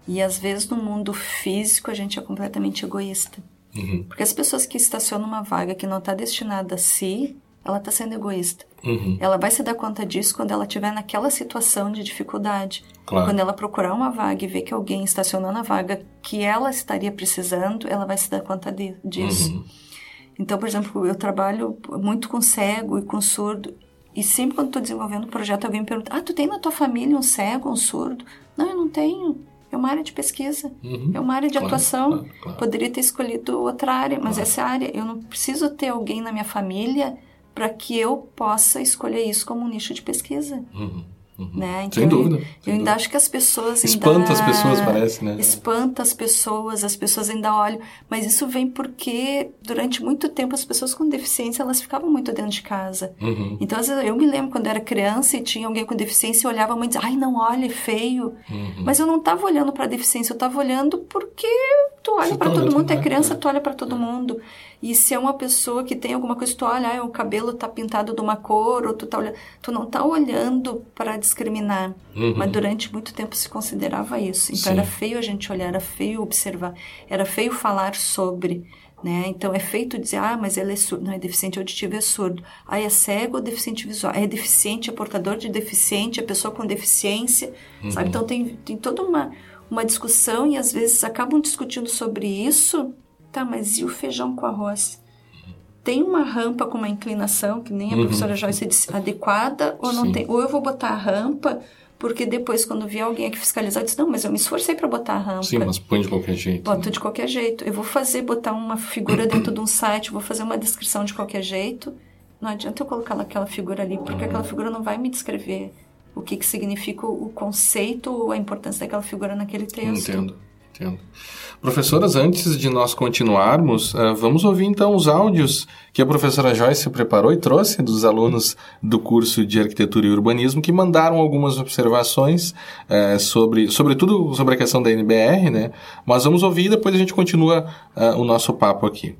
[0.08, 3.38] E às vezes no mundo físico a gente é completamente egoísta.
[3.76, 4.04] Uhum.
[4.04, 7.90] Porque as pessoas que estacionam uma vaga que não está destinada a si, ela está
[7.90, 8.66] sendo egoísta.
[8.84, 9.16] Uhum.
[9.18, 12.84] Ela vai se dar conta disso quando ela estiver naquela situação de dificuldade.
[13.06, 13.26] Claro.
[13.26, 17.10] Quando ela procurar uma vaga e ver que alguém estacionou na vaga que ela estaria
[17.10, 19.54] precisando, ela vai se dar conta de, disso.
[19.54, 19.64] Uhum.
[20.38, 23.74] Então, por exemplo, eu trabalho muito com cego e com surdo.
[24.14, 26.72] E sempre quando estou desenvolvendo um projeto, alguém me pergunta: Ah, tu tem na tua
[26.72, 28.24] família um cego, um surdo?
[28.56, 29.44] Não, eu não tenho.
[29.74, 31.10] É uma área de pesquisa, uhum.
[31.12, 32.10] é uma área de claro, atuação.
[32.10, 32.58] Claro, claro.
[32.58, 36.44] Poderia ter escolhido outra área, mas essa área, eu não preciso ter alguém na minha
[36.44, 37.18] família
[37.52, 40.64] para que eu possa escolher isso como um nicho de pesquisa.
[40.72, 41.04] Uhum.
[41.38, 41.50] Uhum.
[41.52, 41.84] Né?
[41.84, 42.36] Então, Sem dúvida.
[42.36, 42.92] Eu, eu ainda dúvida.
[42.92, 45.36] acho que as pessoas Espanta as pessoas, parece, né?
[45.38, 47.80] Espanta as pessoas, as pessoas ainda olham.
[48.08, 52.50] Mas isso vem porque durante muito tempo as pessoas com deficiência elas ficavam muito dentro
[52.52, 53.14] de casa.
[53.20, 53.58] Uhum.
[53.60, 56.46] Então, às vezes, eu me lembro quando eu era criança e tinha alguém com deficiência
[56.46, 58.34] e olhava a mãe e dizia, ai, não olha, é feio.
[58.48, 58.84] Uhum.
[58.84, 61.48] Mas eu não estava olhando para a deficiência, eu estava olhando porque
[62.04, 64.38] tu olha para tá todo mundo, é criança, tu olha para todo mundo.
[64.82, 67.66] E se é uma pessoa que tem alguma coisa, tu olha, ah, o cabelo tá
[67.66, 71.94] pintado de uma cor, ou tu tá olhando, tu não tá olhando para discriminar.
[72.14, 72.34] Uhum.
[72.36, 74.52] Mas durante muito tempo se considerava isso.
[74.52, 74.78] Então Sim.
[74.78, 76.74] era feio a gente olhar, era feio observar,
[77.08, 78.66] era feio falar sobre.
[79.02, 79.24] Né?
[79.28, 82.42] Então é feito dizer, ah, mas ele é surdo, não é deficiente auditivo, é surdo.
[82.66, 84.12] Ah, é cego ou deficiente visual?
[84.14, 87.90] É deficiente, é portador de deficiente, é pessoa com deficiência, uhum.
[87.90, 88.08] sabe?
[88.10, 89.30] Então tem, tem toda uma,
[89.74, 92.94] uma discussão e às vezes acabam discutindo sobre isso
[93.34, 95.02] Tá, mas e o feijão com arroz?
[95.82, 98.02] Tem uma rampa com uma inclinação, que nem a uhum.
[98.02, 100.12] professora Joyce disse, adequada ou não Sim.
[100.12, 100.26] tem?
[100.28, 101.60] Ou eu vou botar a rampa,
[101.98, 104.86] porque depois, quando vier alguém aqui fiscalizar, eu disse, não, mas eu me esforcei para
[104.86, 105.42] botar a rampa.
[105.42, 106.62] Sim, mas põe de qualquer jeito.
[106.62, 106.90] Bota né?
[106.92, 107.64] de qualquer jeito.
[107.64, 111.12] Eu vou fazer, botar uma figura dentro de um site, vou fazer uma descrição de
[111.12, 111.92] qualquer jeito.
[112.40, 114.28] Não adianta eu colocar aquela figura ali, porque uhum.
[114.28, 115.74] aquela figura não vai me descrever
[116.14, 120.10] o que, que significa o conceito ou a importância daquela figura naquele texto.
[120.10, 120.36] Entendo.
[120.74, 120.98] Entendo.
[121.60, 126.90] Professoras, antes de nós continuarmos, uh, vamos ouvir então os áudios que a professora Joyce
[126.90, 132.50] preparou e trouxe dos alunos do curso de Arquitetura e Urbanismo que mandaram algumas observações
[132.90, 135.70] uh, sobre, sobretudo sobre a questão da NBR, né?
[136.04, 139.16] Mas vamos ouvir e depois a gente continua uh, o nosso papo aqui.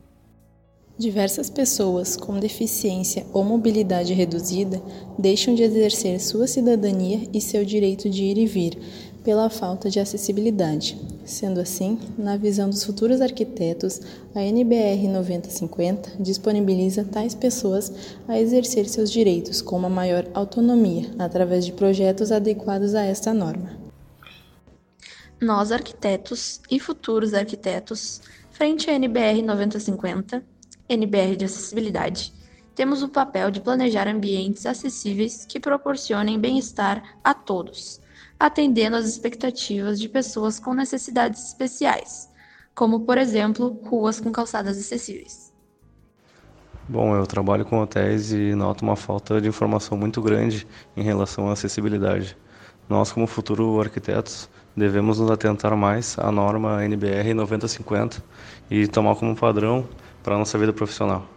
[0.97, 4.81] Diversas pessoas com deficiência ou mobilidade reduzida
[5.19, 8.79] deixam de exercer sua cidadania e seu direito de ir e vir
[9.25, 10.97] pela falta de acessibilidade.
[11.25, 14.01] Sendo assim, na visão dos futuros arquitetos,
[14.37, 17.93] a NBR 9050 disponibiliza tais pessoas
[18.29, 23.77] a exercer seus direitos com uma maior autonomia através de projetos adequados a esta norma.
[25.41, 28.21] Nós, arquitetos e futuros arquitetos,
[28.53, 30.54] frente à NBR 9050,
[30.89, 32.33] NBR de acessibilidade,
[32.75, 38.03] temos o papel de planejar ambientes acessíveis que proporcionem bem-estar a todos
[38.39, 42.29] atendendo às expectativas de pessoas com necessidades especiais,
[42.75, 45.53] como, por exemplo, ruas com calçadas acessíveis.
[46.87, 50.67] Bom, eu trabalho com hotéis e noto uma falta de informação muito grande
[50.97, 52.37] em relação à acessibilidade.
[52.87, 58.23] Nós, como futuros arquitetos, devemos nos atentar mais à norma NBR 9050
[58.71, 59.89] e tomar como padrão
[60.25, 61.29] para a nossa vida profissional.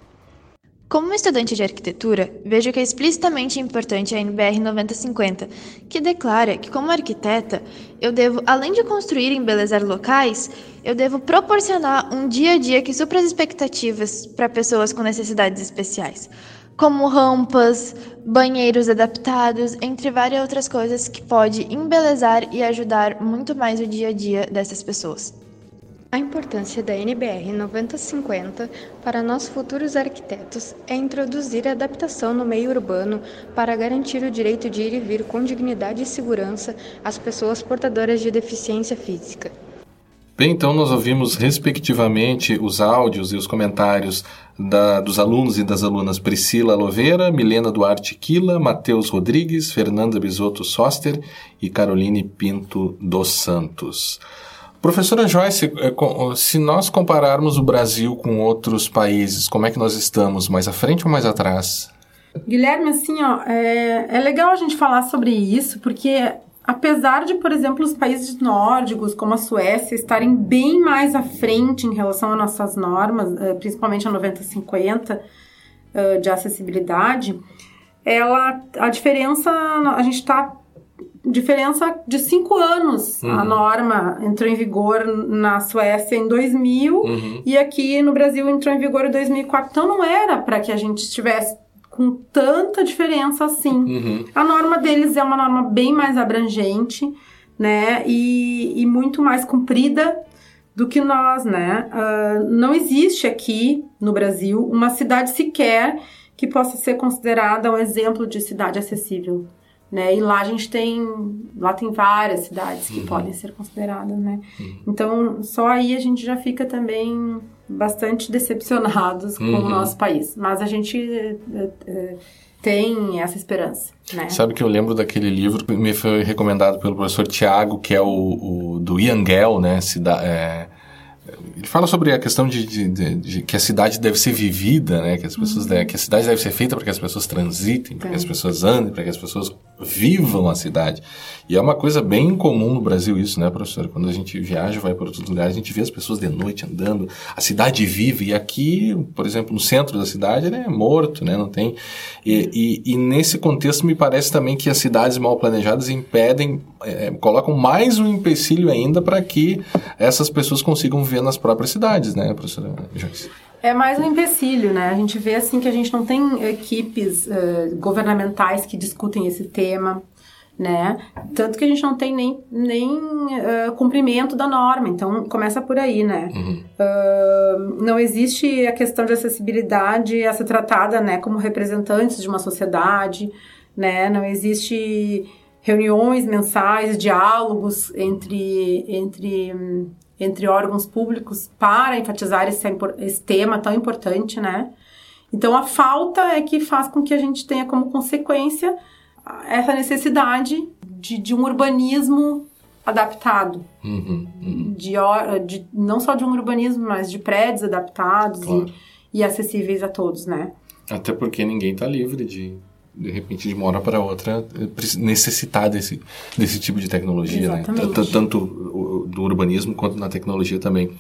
[0.90, 5.50] Como estudante de arquitetura, vejo que é explicitamente importante a NBR 9050,
[5.90, 7.62] que declara que, como arquiteta,
[8.00, 10.50] eu devo, além de construir e embelezar locais,
[10.86, 15.62] eu devo proporcionar um dia a dia que supra as expectativas para pessoas com necessidades
[15.62, 16.30] especiais,
[16.78, 17.94] como rampas,
[18.26, 24.08] banheiros adaptados, entre várias outras coisas que pode embelezar e ajudar muito mais o dia
[24.08, 25.34] a dia dessas pessoas.
[26.10, 28.70] A importância da NBR 9050
[29.04, 33.22] para nós futuros arquitetos é introduzir a adaptação no meio urbano
[33.54, 38.22] para garantir o direito de ir e vir com dignidade e segurança às pessoas portadoras
[38.22, 39.52] de deficiência física.
[40.38, 44.24] Bem, então nós ouvimos respectivamente os áudios e os comentários
[44.58, 50.64] da, dos alunos e das alunas Priscila Loveira, Milena Duarte Quila, Matheus Rodrigues, Fernanda Bisotto
[50.64, 51.20] Soster
[51.62, 54.22] e Caroline Pinto dos Santos.
[54.88, 55.94] Professora Joyce, é,
[56.38, 60.48] se nós compararmos o Brasil com outros países, como é que nós estamos?
[60.48, 61.92] Mais à frente ou mais atrás?
[62.48, 66.32] Guilherme, assim, ó, é, é legal a gente falar sobre isso, porque
[66.64, 71.86] apesar de, por exemplo, os países nórdicos, como a Suécia, estarem bem mais à frente
[71.86, 75.22] em relação às nossas normas, eh, principalmente a 9050
[75.94, 77.38] eh, de acessibilidade,
[78.06, 80.56] ela, a diferença, a gente está
[81.30, 83.22] diferença de cinco anos.
[83.22, 83.32] Uhum.
[83.32, 87.42] A norma entrou em vigor na Suécia em 2000 uhum.
[87.46, 89.70] e aqui no Brasil entrou em vigor em 2004.
[89.72, 91.58] Então não era para que a gente estivesse
[91.90, 93.70] com tanta diferença assim.
[93.70, 94.26] Uhum.
[94.36, 97.12] A norma deles é uma norma bem mais abrangente,
[97.58, 98.04] né?
[98.06, 100.16] E, e muito mais comprida
[100.76, 101.90] do que nós, né?
[101.92, 106.00] Uh, não existe aqui no Brasil uma cidade sequer
[106.38, 109.48] que possa ser considerada um exemplo de cidade acessível.
[109.90, 110.16] Né?
[110.16, 111.02] E lá a gente tem,
[111.56, 113.06] lá tem várias cidades que uhum.
[113.06, 114.40] podem ser consideradas, né?
[114.60, 114.80] Uhum.
[114.86, 119.66] Então, só aí a gente já fica também bastante decepcionados com uhum.
[119.66, 120.36] o nosso país.
[120.36, 122.16] Mas a gente é, é,
[122.62, 124.30] tem essa esperança, né?
[124.30, 128.02] Sabe que eu lembro daquele livro que me foi recomendado pelo professor Tiago, que é
[128.02, 128.08] o,
[128.76, 129.80] o do Ian Gell, né?
[129.80, 130.68] Cida, é,
[131.56, 135.02] ele fala sobre a questão de, de, de, de, que a cidade deve ser vivida,
[135.02, 135.18] né?
[135.18, 135.86] Que as pessoas uhum.
[135.86, 138.64] que a cidade deve ser feita para que as pessoas transitem, para que as pessoas
[138.64, 141.02] andem, para que as pessoas vivam a cidade.
[141.48, 143.88] E é uma coisa bem comum no Brasil isso, né, professor?
[143.88, 146.66] Quando a gente viaja, vai para outros lugares, a gente vê as pessoas de noite
[146.66, 148.26] andando, a cidade vive.
[148.26, 151.38] E aqui, por exemplo, no centro da cidade, ele é morto, né?
[151.38, 151.76] Não tem.
[152.26, 157.12] E, e, e nesse contexto, me parece também que as cidades mal planejadas impedem, é,
[157.12, 159.62] colocam mais um empecilho ainda para que
[159.98, 163.30] essas pessoas consigam viver nas próprias cidades, né, professora Joyce?
[163.62, 164.90] É mais um empecilho, né?
[164.90, 169.46] A gente vê assim que a gente não tem equipes uh, governamentais que discutem esse
[169.46, 170.04] tema,
[170.58, 170.98] né?
[171.36, 175.78] Tanto que a gente não tem nem, nem uh, cumprimento da norma, então começa por
[175.78, 176.30] aí, né?
[176.34, 176.64] Uhum.
[176.80, 182.40] Uh, não existe a questão de acessibilidade a ser tratada, né, como representantes de uma
[182.40, 183.32] sociedade,
[183.76, 184.10] né?
[184.10, 185.30] Não existe
[185.62, 189.90] reuniões mensais, diálogos entre, entre um,
[190.20, 192.68] entre órgãos públicos para enfatizar esse,
[193.00, 194.72] esse tema tão importante, né?
[195.32, 198.78] Então, a falta é que faz com que a gente tenha como consequência
[199.50, 202.48] essa necessidade de, de um urbanismo
[202.86, 203.66] adaptado.
[203.84, 204.76] Uhum, uhum.
[204.78, 204.94] De,
[205.46, 208.72] de, não só de um urbanismo, mas de prédios adaptados claro.
[209.14, 210.54] e, e acessíveis a todos, né?
[210.90, 212.58] Até porque ninguém está livre de
[212.98, 214.44] de repente de uma hora para outra
[214.98, 216.02] necessitar desse,
[216.36, 217.64] desse tipo de tecnologia, né?
[217.64, 218.67] tanto
[219.18, 220.92] do urbanismo quanto na tecnologia também.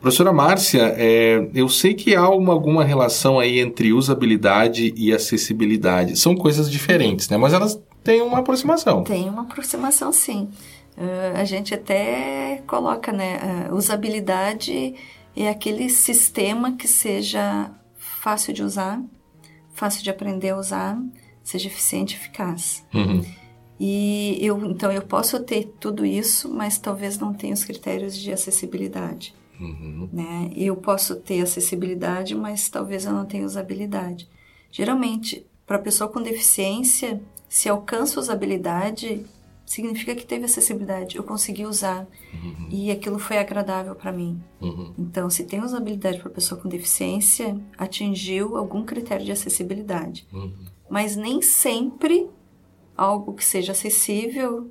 [0.00, 6.18] Professora Márcia, é, eu sei que há uma, alguma relação aí entre usabilidade e acessibilidade.
[6.18, 7.38] São coisas diferentes, né?
[7.38, 9.02] Mas elas têm uma aproximação.
[9.04, 10.48] Tem uma aproximação, sim.
[10.98, 13.68] Uh, a gente até coloca, né?
[13.70, 14.94] Uh, usabilidade
[15.34, 19.00] é aquele sistema que seja fácil de usar,
[19.72, 20.98] fácil de aprender a usar,
[21.42, 22.84] seja eficiente e eficaz.
[22.92, 23.24] Uhum.
[23.78, 28.32] E eu, então, eu posso ter tudo isso, mas talvez não tenha os critérios de
[28.32, 29.34] acessibilidade.
[29.60, 30.08] Uhum.
[30.12, 30.50] Né?
[30.56, 34.28] Eu posso ter acessibilidade, mas talvez eu não tenha usabilidade.
[34.70, 39.24] Geralmente, para a pessoa com deficiência, se alcança usabilidade,
[39.66, 41.16] significa que teve acessibilidade.
[41.16, 42.68] Eu consegui usar uhum.
[42.70, 44.40] e aquilo foi agradável para mim.
[44.60, 44.94] Uhum.
[44.98, 50.26] Então, se tem usabilidade para pessoa com deficiência, atingiu algum critério de acessibilidade.
[50.32, 52.28] Uhum mas nem sempre
[52.96, 54.70] algo que seja acessível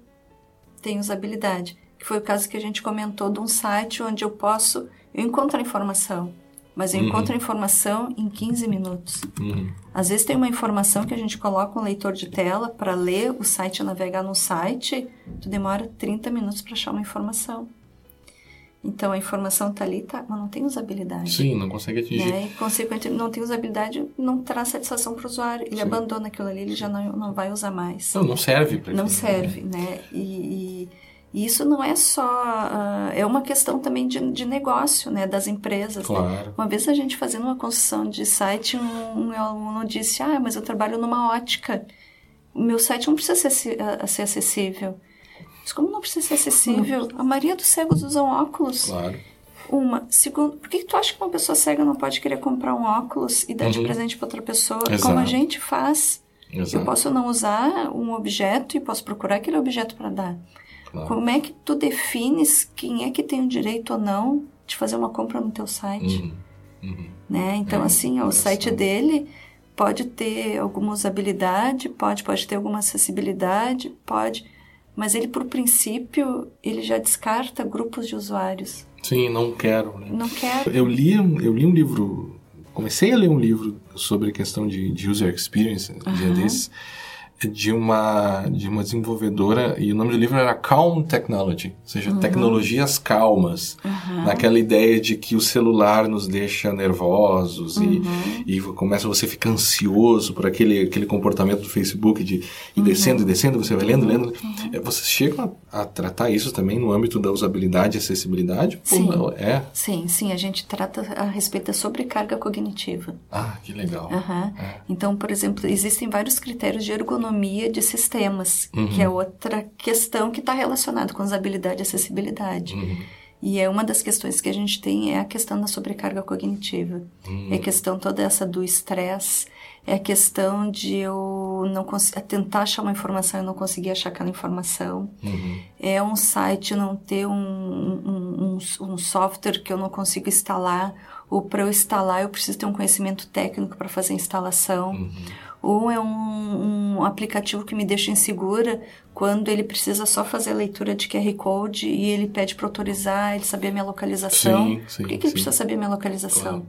[0.82, 1.78] tem usabilidade.
[1.98, 5.24] Que foi o caso que a gente comentou de um site onde eu posso, eu
[5.24, 6.34] encontro a informação,
[6.76, 7.08] mas eu uhum.
[7.08, 9.22] encontro a informação em 15 minutos.
[9.40, 9.72] Uhum.
[9.94, 13.32] Às vezes tem uma informação que a gente coloca um leitor de tela para ler
[13.32, 15.08] o site, navegar no site,
[15.40, 17.68] tu demora 30 minutos para achar uma informação.
[18.84, 21.32] Então a informação está ali, tá, mas não tem usabilidade.
[21.32, 22.32] Sim, não consegue atingir.
[22.32, 22.48] Né?
[22.48, 25.68] E, consequentemente, não tem usabilidade, não traz satisfação para o usuário.
[25.68, 25.82] Ele Sim.
[25.84, 28.12] abandona aquilo ali, ele já não, não vai usar mais.
[28.16, 30.02] Não, não serve para Não serve, né?
[30.12, 30.90] E, e,
[31.32, 32.26] e, isso não é só.
[32.26, 35.28] Uh, é uma questão também de, de negócio, né?
[35.28, 35.98] Das empresas.
[35.98, 36.16] Né?
[36.16, 36.48] Claro.
[36.48, 36.54] Né?
[36.58, 40.56] Uma vez a gente fazendo uma construção de site, um, um aluno disse: Ah, mas
[40.56, 41.86] eu trabalho numa ótica.
[42.52, 43.78] O meu site não precisa ser,
[44.08, 44.98] ser acessível.
[45.72, 47.08] Mas como não precisa ser acessível?
[47.18, 48.86] A maioria dos cegos usam óculos.
[48.86, 49.18] Claro.
[49.70, 50.06] Uma.
[50.10, 53.44] Segundo, por que tu acha que uma pessoa cega não pode querer comprar um óculos
[53.48, 53.72] e dar uhum.
[53.72, 54.84] de presente para outra pessoa?
[54.90, 55.04] Exato.
[55.04, 56.22] Como a gente faz.
[56.52, 56.76] Exato.
[56.76, 60.38] Eu posso não usar um objeto e posso procurar aquele objeto para dar.
[60.92, 61.08] Claro.
[61.08, 64.98] Como é que tu defines quem é que tem o direito ou não de fazer
[64.98, 66.18] uma compra no teu site?
[66.18, 66.34] Uhum.
[66.84, 67.06] Uhum.
[67.30, 67.56] Né?
[67.56, 69.30] Então, é, assim, o site dele
[69.74, 74.51] pode ter alguma usabilidade, pode, pode ter alguma acessibilidade, pode,
[74.96, 78.86] mas ele, por princípio, ele já descarta grupos de usuários.
[79.02, 79.98] Sim, não quero.
[79.98, 80.08] Né?
[80.12, 80.70] Não quero.
[80.72, 82.36] Eu li, eu li um livro,
[82.74, 86.70] comecei a ler um livro sobre questão de, de user experience, um dia desses,
[87.48, 92.12] de uma, de uma desenvolvedora, e o nome do livro era Calm Technology, ou seja,
[92.12, 92.20] uhum.
[92.20, 94.26] tecnologias calmas, uhum.
[94.26, 98.02] naquela ideia de que o celular nos deixa nervosos uhum.
[98.46, 102.44] e, e começa você a ficar ansioso por aquele, aquele comportamento do Facebook de
[102.76, 104.28] ir descendo e descendo, você vai lendo, lendo.
[104.28, 104.70] Uhum.
[104.74, 108.80] É, você chega a, a, tratar isso também no âmbito da usabilidade e acessibilidade?
[108.84, 109.10] Sim.
[109.38, 109.62] É?
[109.74, 113.16] Sim, sim, a gente trata a respeito da sobrecarga cognitiva.
[113.32, 114.10] Ah, que legal.
[114.12, 114.76] É.
[114.88, 118.88] Então, por exemplo, existem vários critérios de ergonomia ergonomia de sistemas, uhum.
[118.88, 122.76] que é outra questão que está relacionada com usabilidade e acessibilidade.
[122.76, 122.98] Uhum.
[123.42, 127.02] E é uma das questões que a gente tem é a questão da sobrecarga cognitiva.
[127.28, 127.48] Uhum.
[127.50, 129.48] É a questão toda essa do estresse,
[129.86, 134.10] é a questão de eu não é tentar achar uma informação e não conseguir achar
[134.10, 135.10] aquela informação.
[135.24, 135.60] Uhum.
[135.80, 140.94] É um site não ter um, um, um, um software que eu não consigo instalar,
[141.32, 144.92] ou para eu instalar eu preciso ter um conhecimento técnico para fazer a instalação.
[144.92, 145.12] Uhum
[145.62, 148.82] ou é um, um, aplicativo que me deixa insegura
[149.14, 153.36] quando ele precisa só fazer a leitura de QR Code e ele pede para autorizar,
[153.36, 154.66] ele saber a minha localização.
[154.66, 156.42] Sim, sim, Por que, que ele precisa saber a minha localização?
[156.42, 156.68] Claro.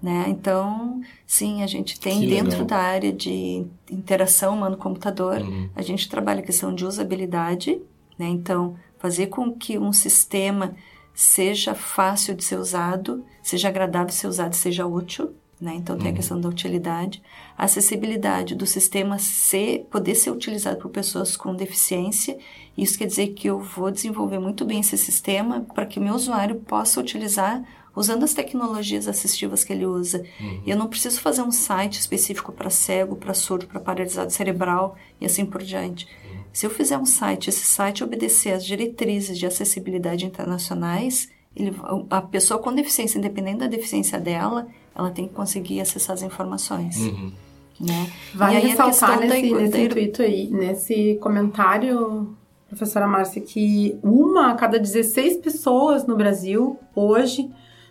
[0.00, 0.26] Né?
[0.28, 2.66] Então, sim, a gente tem que dentro legal.
[2.66, 5.68] da área de interação humano-computador, uhum.
[5.74, 7.82] a gente trabalha a questão de usabilidade,
[8.18, 8.26] né?
[8.26, 10.74] Então, fazer com que um sistema
[11.12, 15.74] seja fácil de ser usado, seja agradável ser usado, seja útil, né?
[15.74, 16.16] Então tem a uhum.
[16.16, 17.22] questão da utilidade,
[17.56, 22.38] a acessibilidade do sistema ser, poder ser utilizado por pessoas com deficiência.
[22.76, 26.14] Isso quer dizer que eu vou desenvolver muito bem esse sistema para que o meu
[26.14, 27.62] usuário possa utilizar
[27.94, 30.24] usando as tecnologias assistivas que ele usa.
[30.40, 30.62] Uhum.
[30.66, 35.26] Eu não preciso fazer um site específico para cego, para surdo, para paralisado cerebral e
[35.26, 36.06] assim por diante.
[36.24, 36.40] Uhum.
[36.52, 41.74] Se eu fizer um site, esse site obedecer às diretrizes de acessibilidade internacionais, ele,
[42.08, 46.96] a pessoa com deficiência, independente da deficiência dela, ela tem que conseguir acessar as informações.
[46.98, 47.32] Uhum.
[47.80, 48.12] Né?
[48.34, 49.58] Vale e ressaltar nesse, da...
[49.58, 52.36] nesse intuito aí, nesse comentário,
[52.68, 57.50] professora Márcia, que uma a cada 16 pessoas no Brasil, hoje,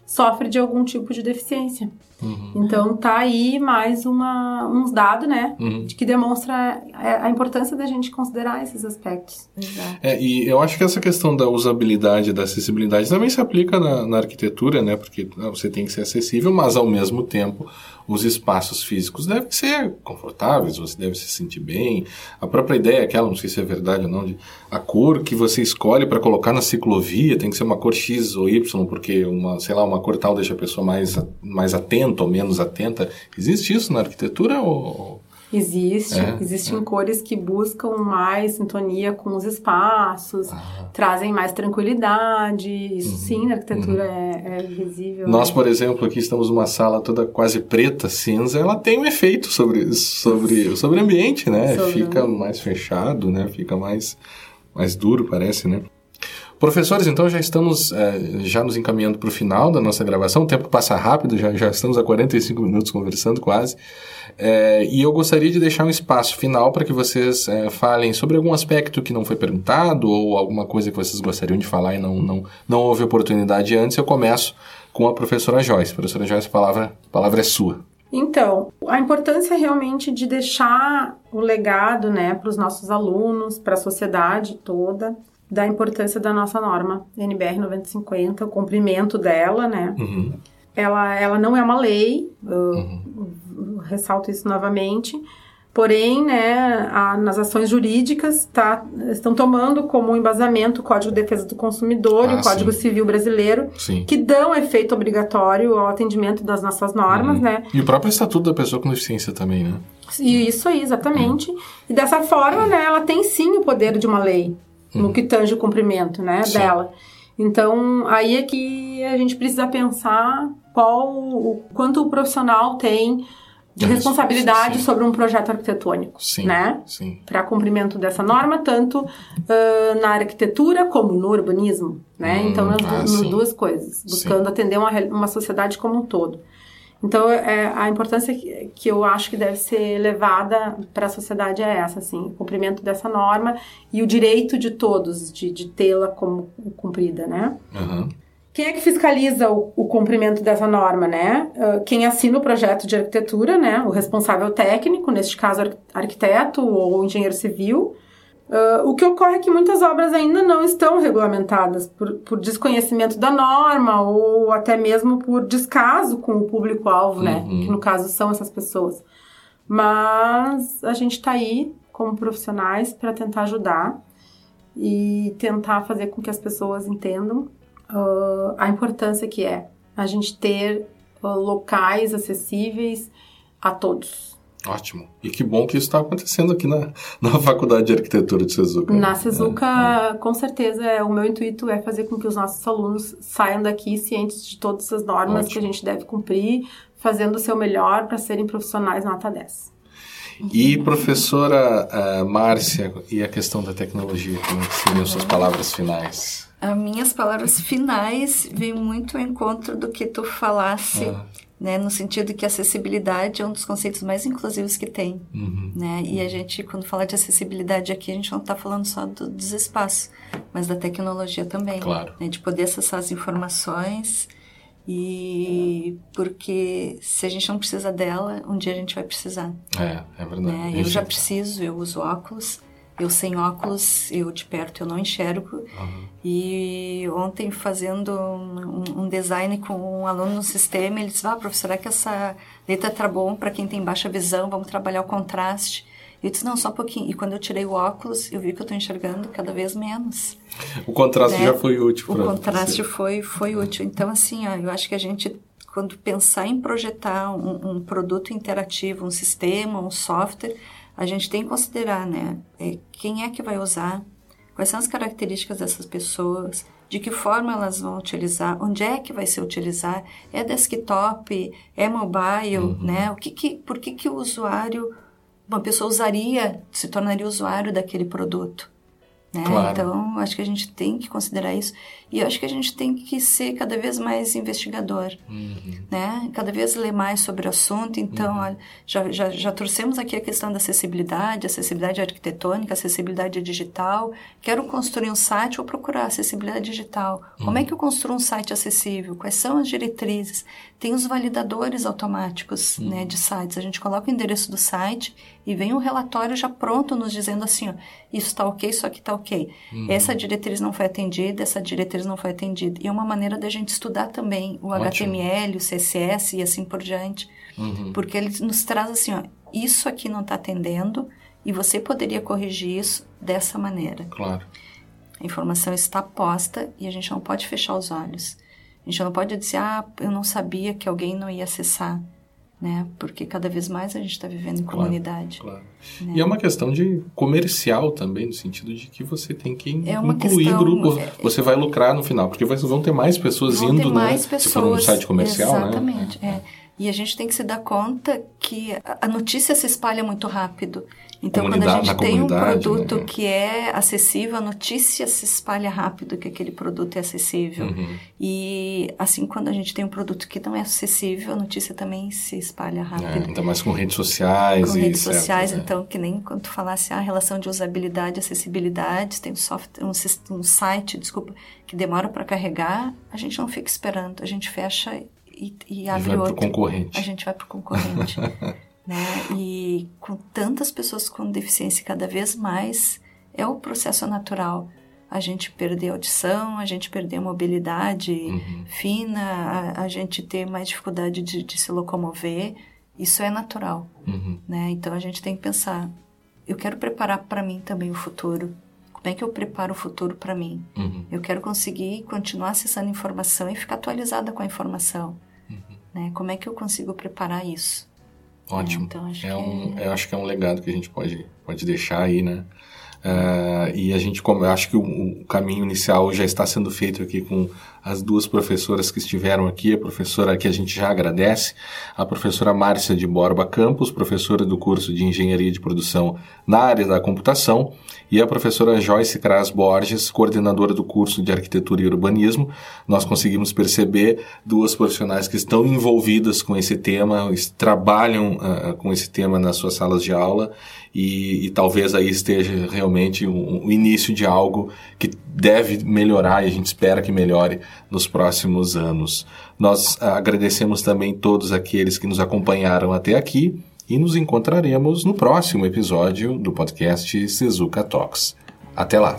[0.09, 1.87] sofre de algum tipo de deficiência.
[2.19, 2.63] Uhum.
[2.65, 5.55] Então tá aí mais uma, uns dados, né?
[5.59, 5.85] Uhum.
[5.85, 9.47] De que demonstra a importância da gente considerar esses aspectos.
[10.01, 14.07] É, e eu acho que essa questão da usabilidade, da acessibilidade também se aplica na,
[14.07, 14.97] na arquitetura, né?
[14.97, 17.69] Porque ah, você tem que ser acessível, mas ao mesmo tempo
[18.09, 22.07] os espaços físicos devem ser confortáveis, você deve se sentir bem.
[22.41, 24.35] A própria ideia, aquela, não sei se é verdade ou não, de
[24.71, 28.35] a cor que você escolhe para colocar na ciclovia tem que ser uma cor X
[28.35, 32.23] ou Y, porque uma, sei lá, uma cor tal deixa a pessoa mais, mais atenta
[32.23, 33.11] ou menos atenta.
[33.37, 35.21] Existe isso na arquitetura ou
[35.51, 36.19] Existe.
[36.19, 36.81] É, Existem é.
[36.81, 40.89] cores que buscam mais sintonia com os espaços, ah.
[40.93, 42.69] trazem mais tranquilidade.
[42.69, 44.09] Isso uhum, sim, na arquitetura uhum.
[44.09, 45.27] é, é, visível.
[45.27, 49.47] Nós, por exemplo, aqui estamos numa sala toda quase preta, cinza, ela tem um efeito
[49.47, 51.75] sobre, sobre, sobre o ambiente, né?
[51.75, 53.47] Sobre Fica mais fechado, né?
[53.47, 54.17] Fica mais,
[54.73, 55.81] mais duro, parece, né?
[56.59, 60.43] Professores, então já estamos é, já nos encaminhando para o final da nossa gravação.
[60.43, 63.77] O tempo passa rápido, já, já estamos a 45 minutos conversando quase.
[64.37, 68.37] É, e eu gostaria de deixar um espaço final para que vocês é, falem sobre
[68.37, 71.99] algum aspecto que não foi perguntado ou alguma coisa que vocês gostariam de falar e
[71.99, 73.97] não, não, não houve oportunidade antes.
[73.97, 74.55] Eu começo
[74.91, 75.93] com a professora Joyce.
[75.93, 77.79] Professora Joyce, a palavra, a palavra é sua.
[78.11, 83.77] Então, a importância realmente de deixar o legado né, para os nossos alunos, para a
[83.77, 85.15] sociedade toda,
[85.49, 89.95] da importância da nossa norma NBR 9050, o cumprimento dela, né?
[89.97, 90.33] Uhum.
[90.75, 93.01] Ela, ela não é uma lei, uhum.
[93.83, 95.19] Ressalto isso novamente,
[95.73, 101.45] porém, né, a, nas ações jurídicas tá, estão tomando como embasamento o Código de Defesa
[101.45, 102.81] do Consumidor ah, e o Código sim.
[102.81, 104.03] Civil Brasileiro, sim.
[104.05, 107.43] que dão efeito obrigatório ao atendimento das nossas normas, uhum.
[107.43, 107.63] né?
[107.73, 109.75] E o próprio Estatuto da Pessoa com Deficiência também, né?
[110.19, 111.53] Isso aí, exatamente.
[111.87, 114.57] E dessa forma, né, ela tem sim o poder de uma lei
[114.93, 115.13] no uhum.
[115.13, 116.57] que tange o cumprimento, né, Sim.
[116.57, 116.91] dela.
[117.37, 123.25] Então, aí é que a gente precisa pensar qual, o quanto o profissional tem
[123.79, 124.83] de responsabilidade sim.
[124.83, 126.81] sobre um projeto arquitetônico, sim, né?
[127.25, 132.41] Para cumprimento dessa norma, tanto uh, na arquitetura como no urbanismo, né?
[132.41, 136.41] Hum, então, nas, ah, nas duas coisas, buscando atender uma, uma sociedade como um todo.
[137.01, 141.63] Então, é, a importância que, que eu acho que deve ser levada para a sociedade
[141.63, 143.55] é essa, assim, o cumprimento dessa norma
[143.93, 147.57] e o direito de todos de, de tê-la como cumprida, né?
[147.73, 148.09] Uhum.
[148.59, 151.49] Quem é que fiscaliza o, o, cumprimento dessa norma, né?
[151.55, 153.81] Uh, quem assina o projeto de arquitetura, né?
[153.87, 155.61] O responsável técnico, neste caso
[155.93, 157.95] arquiteto ou engenheiro civil,
[158.49, 163.15] Uh, o que ocorre é que muitas obras ainda não estão regulamentadas por, por desconhecimento
[163.19, 167.45] da norma ou até mesmo por descaso com o público-alvo, né?
[167.47, 167.61] Uhum.
[167.61, 169.03] Que no caso são essas pessoas.
[169.67, 174.03] Mas a gente está aí como profissionais para tentar ajudar
[174.75, 177.49] e tentar fazer com que as pessoas entendam
[177.91, 180.87] uh, a importância que é a gente ter
[181.21, 183.11] uh, locais acessíveis
[183.61, 184.39] a todos.
[184.67, 185.07] Ótimo.
[185.23, 188.93] E que bom que isso está acontecendo aqui na, na Faculdade de Arquitetura de Sezuca.
[188.93, 190.13] Na Sezuca, é, é.
[190.17, 193.97] com certeza, é, o meu intuito é fazer com que os nossos alunos saiam daqui
[193.97, 195.51] cientes de todas as normas Ótimo.
[195.53, 196.67] que a gente deve cumprir,
[196.97, 199.79] fazendo o seu melhor para serem profissionais nota 10.
[200.53, 206.48] E professora uh, Márcia, e a questão da tecnologia, como seriam suas palavras finais?
[206.61, 211.25] As minhas palavras finais vêm muito ao encontro do que tu falasse ah
[211.59, 215.73] né, no sentido que acessibilidade é um dos conceitos mais inclusivos que tem, uhum.
[215.75, 219.05] né, e a gente, quando fala de acessibilidade aqui, a gente não está falando só
[219.05, 220.09] do, dos espaços,
[220.53, 222.13] mas da tecnologia também, claro.
[222.19, 224.29] né, de poder acessar as informações
[224.87, 229.53] e porque se a gente não precisa dela, um dia a gente vai precisar.
[229.77, 230.41] É, é verdade.
[230.41, 230.71] Né?
[230.75, 232.61] Eu já preciso, eu uso óculos,
[232.99, 235.57] eu sem óculos, eu de perto eu não enxergo.
[235.57, 236.03] Uhum.
[236.23, 241.77] E ontem fazendo um, um, design com um aluno no sistema, ele disse: "Ah, professora,
[241.77, 242.35] que essa
[242.67, 245.87] letra tá bom para quem tem baixa visão, vamos trabalhar o contraste".
[246.21, 247.09] Eu disse, não, só um pouquinho.
[247.09, 250.37] E quando eu tirei o óculos, eu vi que eu estou enxergando cada vez menos.
[250.85, 251.45] O contraste né?
[251.45, 253.85] já foi útil para O contraste foi, foi útil.
[253.85, 255.33] Então, assim, ó, eu acho que a gente,
[255.73, 260.55] quando pensar em projetar um, um produto interativo, um sistema, um software,
[260.99, 262.37] a gente tem que considerar, né?
[262.59, 264.03] É, quem é que vai usar,
[264.53, 269.13] quais são as características dessas pessoas, de que forma elas vão utilizar, onde é que
[269.13, 272.83] vai ser utilizar, é desktop, é mobile, uhum.
[272.83, 273.09] né?
[273.11, 274.93] O que que, por que que o usuário,
[275.47, 278.69] uma pessoa usaria, se tornaria usuário daquele produto?
[279.31, 279.43] Né?
[279.45, 279.71] Claro.
[279.71, 281.73] Então, acho que a gente tem que considerar isso.
[282.11, 285.77] E acho que a gente tem que ser cada vez mais investigador, uhum.
[285.91, 286.27] né?
[286.33, 287.99] Cada vez ler mais sobre o assunto.
[287.99, 288.41] Então, uhum.
[288.41, 288.57] olha,
[288.87, 294.11] já, já, já trouxemos aqui a questão da acessibilidade, acessibilidade arquitetônica, acessibilidade digital.
[294.41, 297.21] Quero construir um site, vou procurar acessibilidade digital.
[297.39, 297.45] Uhum.
[297.45, 299.15] Como é que eu construo um site acessível?
[299.15, 300.43] Quais são as diretrizes?
[300.79, 303.57] Tem os validadores automáticos né, de sites.
[303.57, 305.13] A gente coloca o endereço do site
[305.45, 307.73] e vem um relatório já pronto nos dizendo assim, ó,
[308.11, 309.53] isso está ok, isso aqui está ok.
[309.71, 309.87] Uhum.
[309.89, 312.79] Essa diretriz não foi atendida, essa diretriz não foi atendida.
[312.83, 315.13] E é uma maneira da gente estudar também o Ótimo.
[315.15, 317.29] HTML, o CSS e assim por diante.
[317.57, 317.93] Uhum.
[317.93, 321.07] Porque ele nos traz assim, ó, isso aqui não está atendendo
[321.45, 324.05] e você poderia corrigir isso dessa maneira.
[324.05, 324.45] Claro.
[325.19, 328.37] A informação está posta e a gente não pode fechar os olhos.
[328.85, 332.01] A gente não pode dizer, ah, eu não sabia que alguém não ia acessar
[332.61, 332.85] né?
[332.97, 335.39] Porque cada vez mais a gente está vivendo em claro, comunidade.
[335.39, 335.61] Claro.
[336.01, 336.13] Né?
[336.15, 339.93] E é uma questão de comercial também, no sentido de que você tem que é
[339.93, 340.97] incluir questão, grupos.
[340.97, 344.29] É, você vai lucrar no final, porque vão ter mais pessoas indo, ter mais né?
[344.29, 346.41] Pessoas, se for um site comercial, exatamente, né?
[346.45, 346.58] É.
[346.79, 350.85] E a gente tem que se dar conta que a notícia se espalha muito rápido.
[351.21, 353.03] Então, quando a gente tem um produto né?
[353.05, 357.67] que é acessível, a notícia se espalha rápido que aquele produto é acessível.
[357.67, 357.97] Uhum.
[358.17, 362.09] E assim, quando a gente tem um produto que não é acessível, a notícia também
[362.11, 363.25] se espalha rápido.
[363.25, 364.71] É, ainda mais com redes sociais.
[364.71, 365.59] Com e redes certo, sociais, né?
[365.61, 369.83] então, que nem quando tu falasse a relação de usabilidade e acessibilidade, tem um, software,
[369.83, 369.91] um,
[370.35, 371.33] um site, desculpa,
[371.67, 375.03] que demora para carregar, a gente não fica esperando, a gente fecha
[375.39, 376.35] e, e abre outro.
[376.35, 376.97] Concorrente.
[376.99, 378.19] A gente vai para o concorrente.
[378.85, 379.05] né?
[379.37, 382.99] E com tantas pessoas com deficiência cada vez mais,
[383.33, 384.69] é o processo natural.
[385.09, 388.65] A gente perder audição, a gente perder a mobilidade uhum.
[388.65, 392.55] fina, a, a, gente ter mais dificuldade de, de se locomover.
[392.97, 394.39] Isso é natural, uhum.
[394.47, 394.69] né?
[394.69, 395.89] Então a gente tem que pensar,
[396.47, 398.55] eu quero preparar para mim também o futuro.
[398.91, 400.65] Como é que eu preparo o futuro para mim?
[400.75, 401.05] Uhum.
[401.09, 405.15] Eu quero conseguir continuar acessando informação e ficar atualizada com a informação.
[405.93, 406.11] Né?
[406.13, 407.89] Como é que eu consigo preparar isso?
[408.49, 408.83] Ótimo.
[408.83, 409.81] É, então, acho é um, que...
[409.81, 412.45] Eu acho que é um legado que a gente pode, pode deixar aí, né?
[412.99, 416.69] Uh, e a gente, como eu acho que o, o, caminho inicial já está sendo
[416.69, 417.49] feito aqui com
[417.83, 421.53] as duas professoras que estiveram aqui, a professora que a gente já agradece,
[421.95, 426.85] a professora Márcia de Borba Campos, professora do curso de Engenharia de Produção na área
[426.85, 427.73] da computação,
[428.11, 432.49] e a professora Joyce Cras Borges, coordenadora do curso de Arquitetura e Urbanismo.
[432.87, 439.09] Nós conseguimos perceber duas profissionais que estão envolvidas com esse tema, trabalham uh, com esse
[439.09, 440.51] tema nas suas salas de aula
[440.93, 446.43] e, e talvez aí esteja realmente o um, um início de algo que deve melhorar
[446.43, 447.59] e a gente espera que melhore
[447.89, 449.25] nos próximos anos.
[449.57, 455.13] Nós uh, agradecemos também todos aqueles que nos acompanharam até aqui e nos encontraremos no
[455.13, 458.35] próximo episódio do podcast Sezuka Talks.
[458.75, 459.17] Até lá!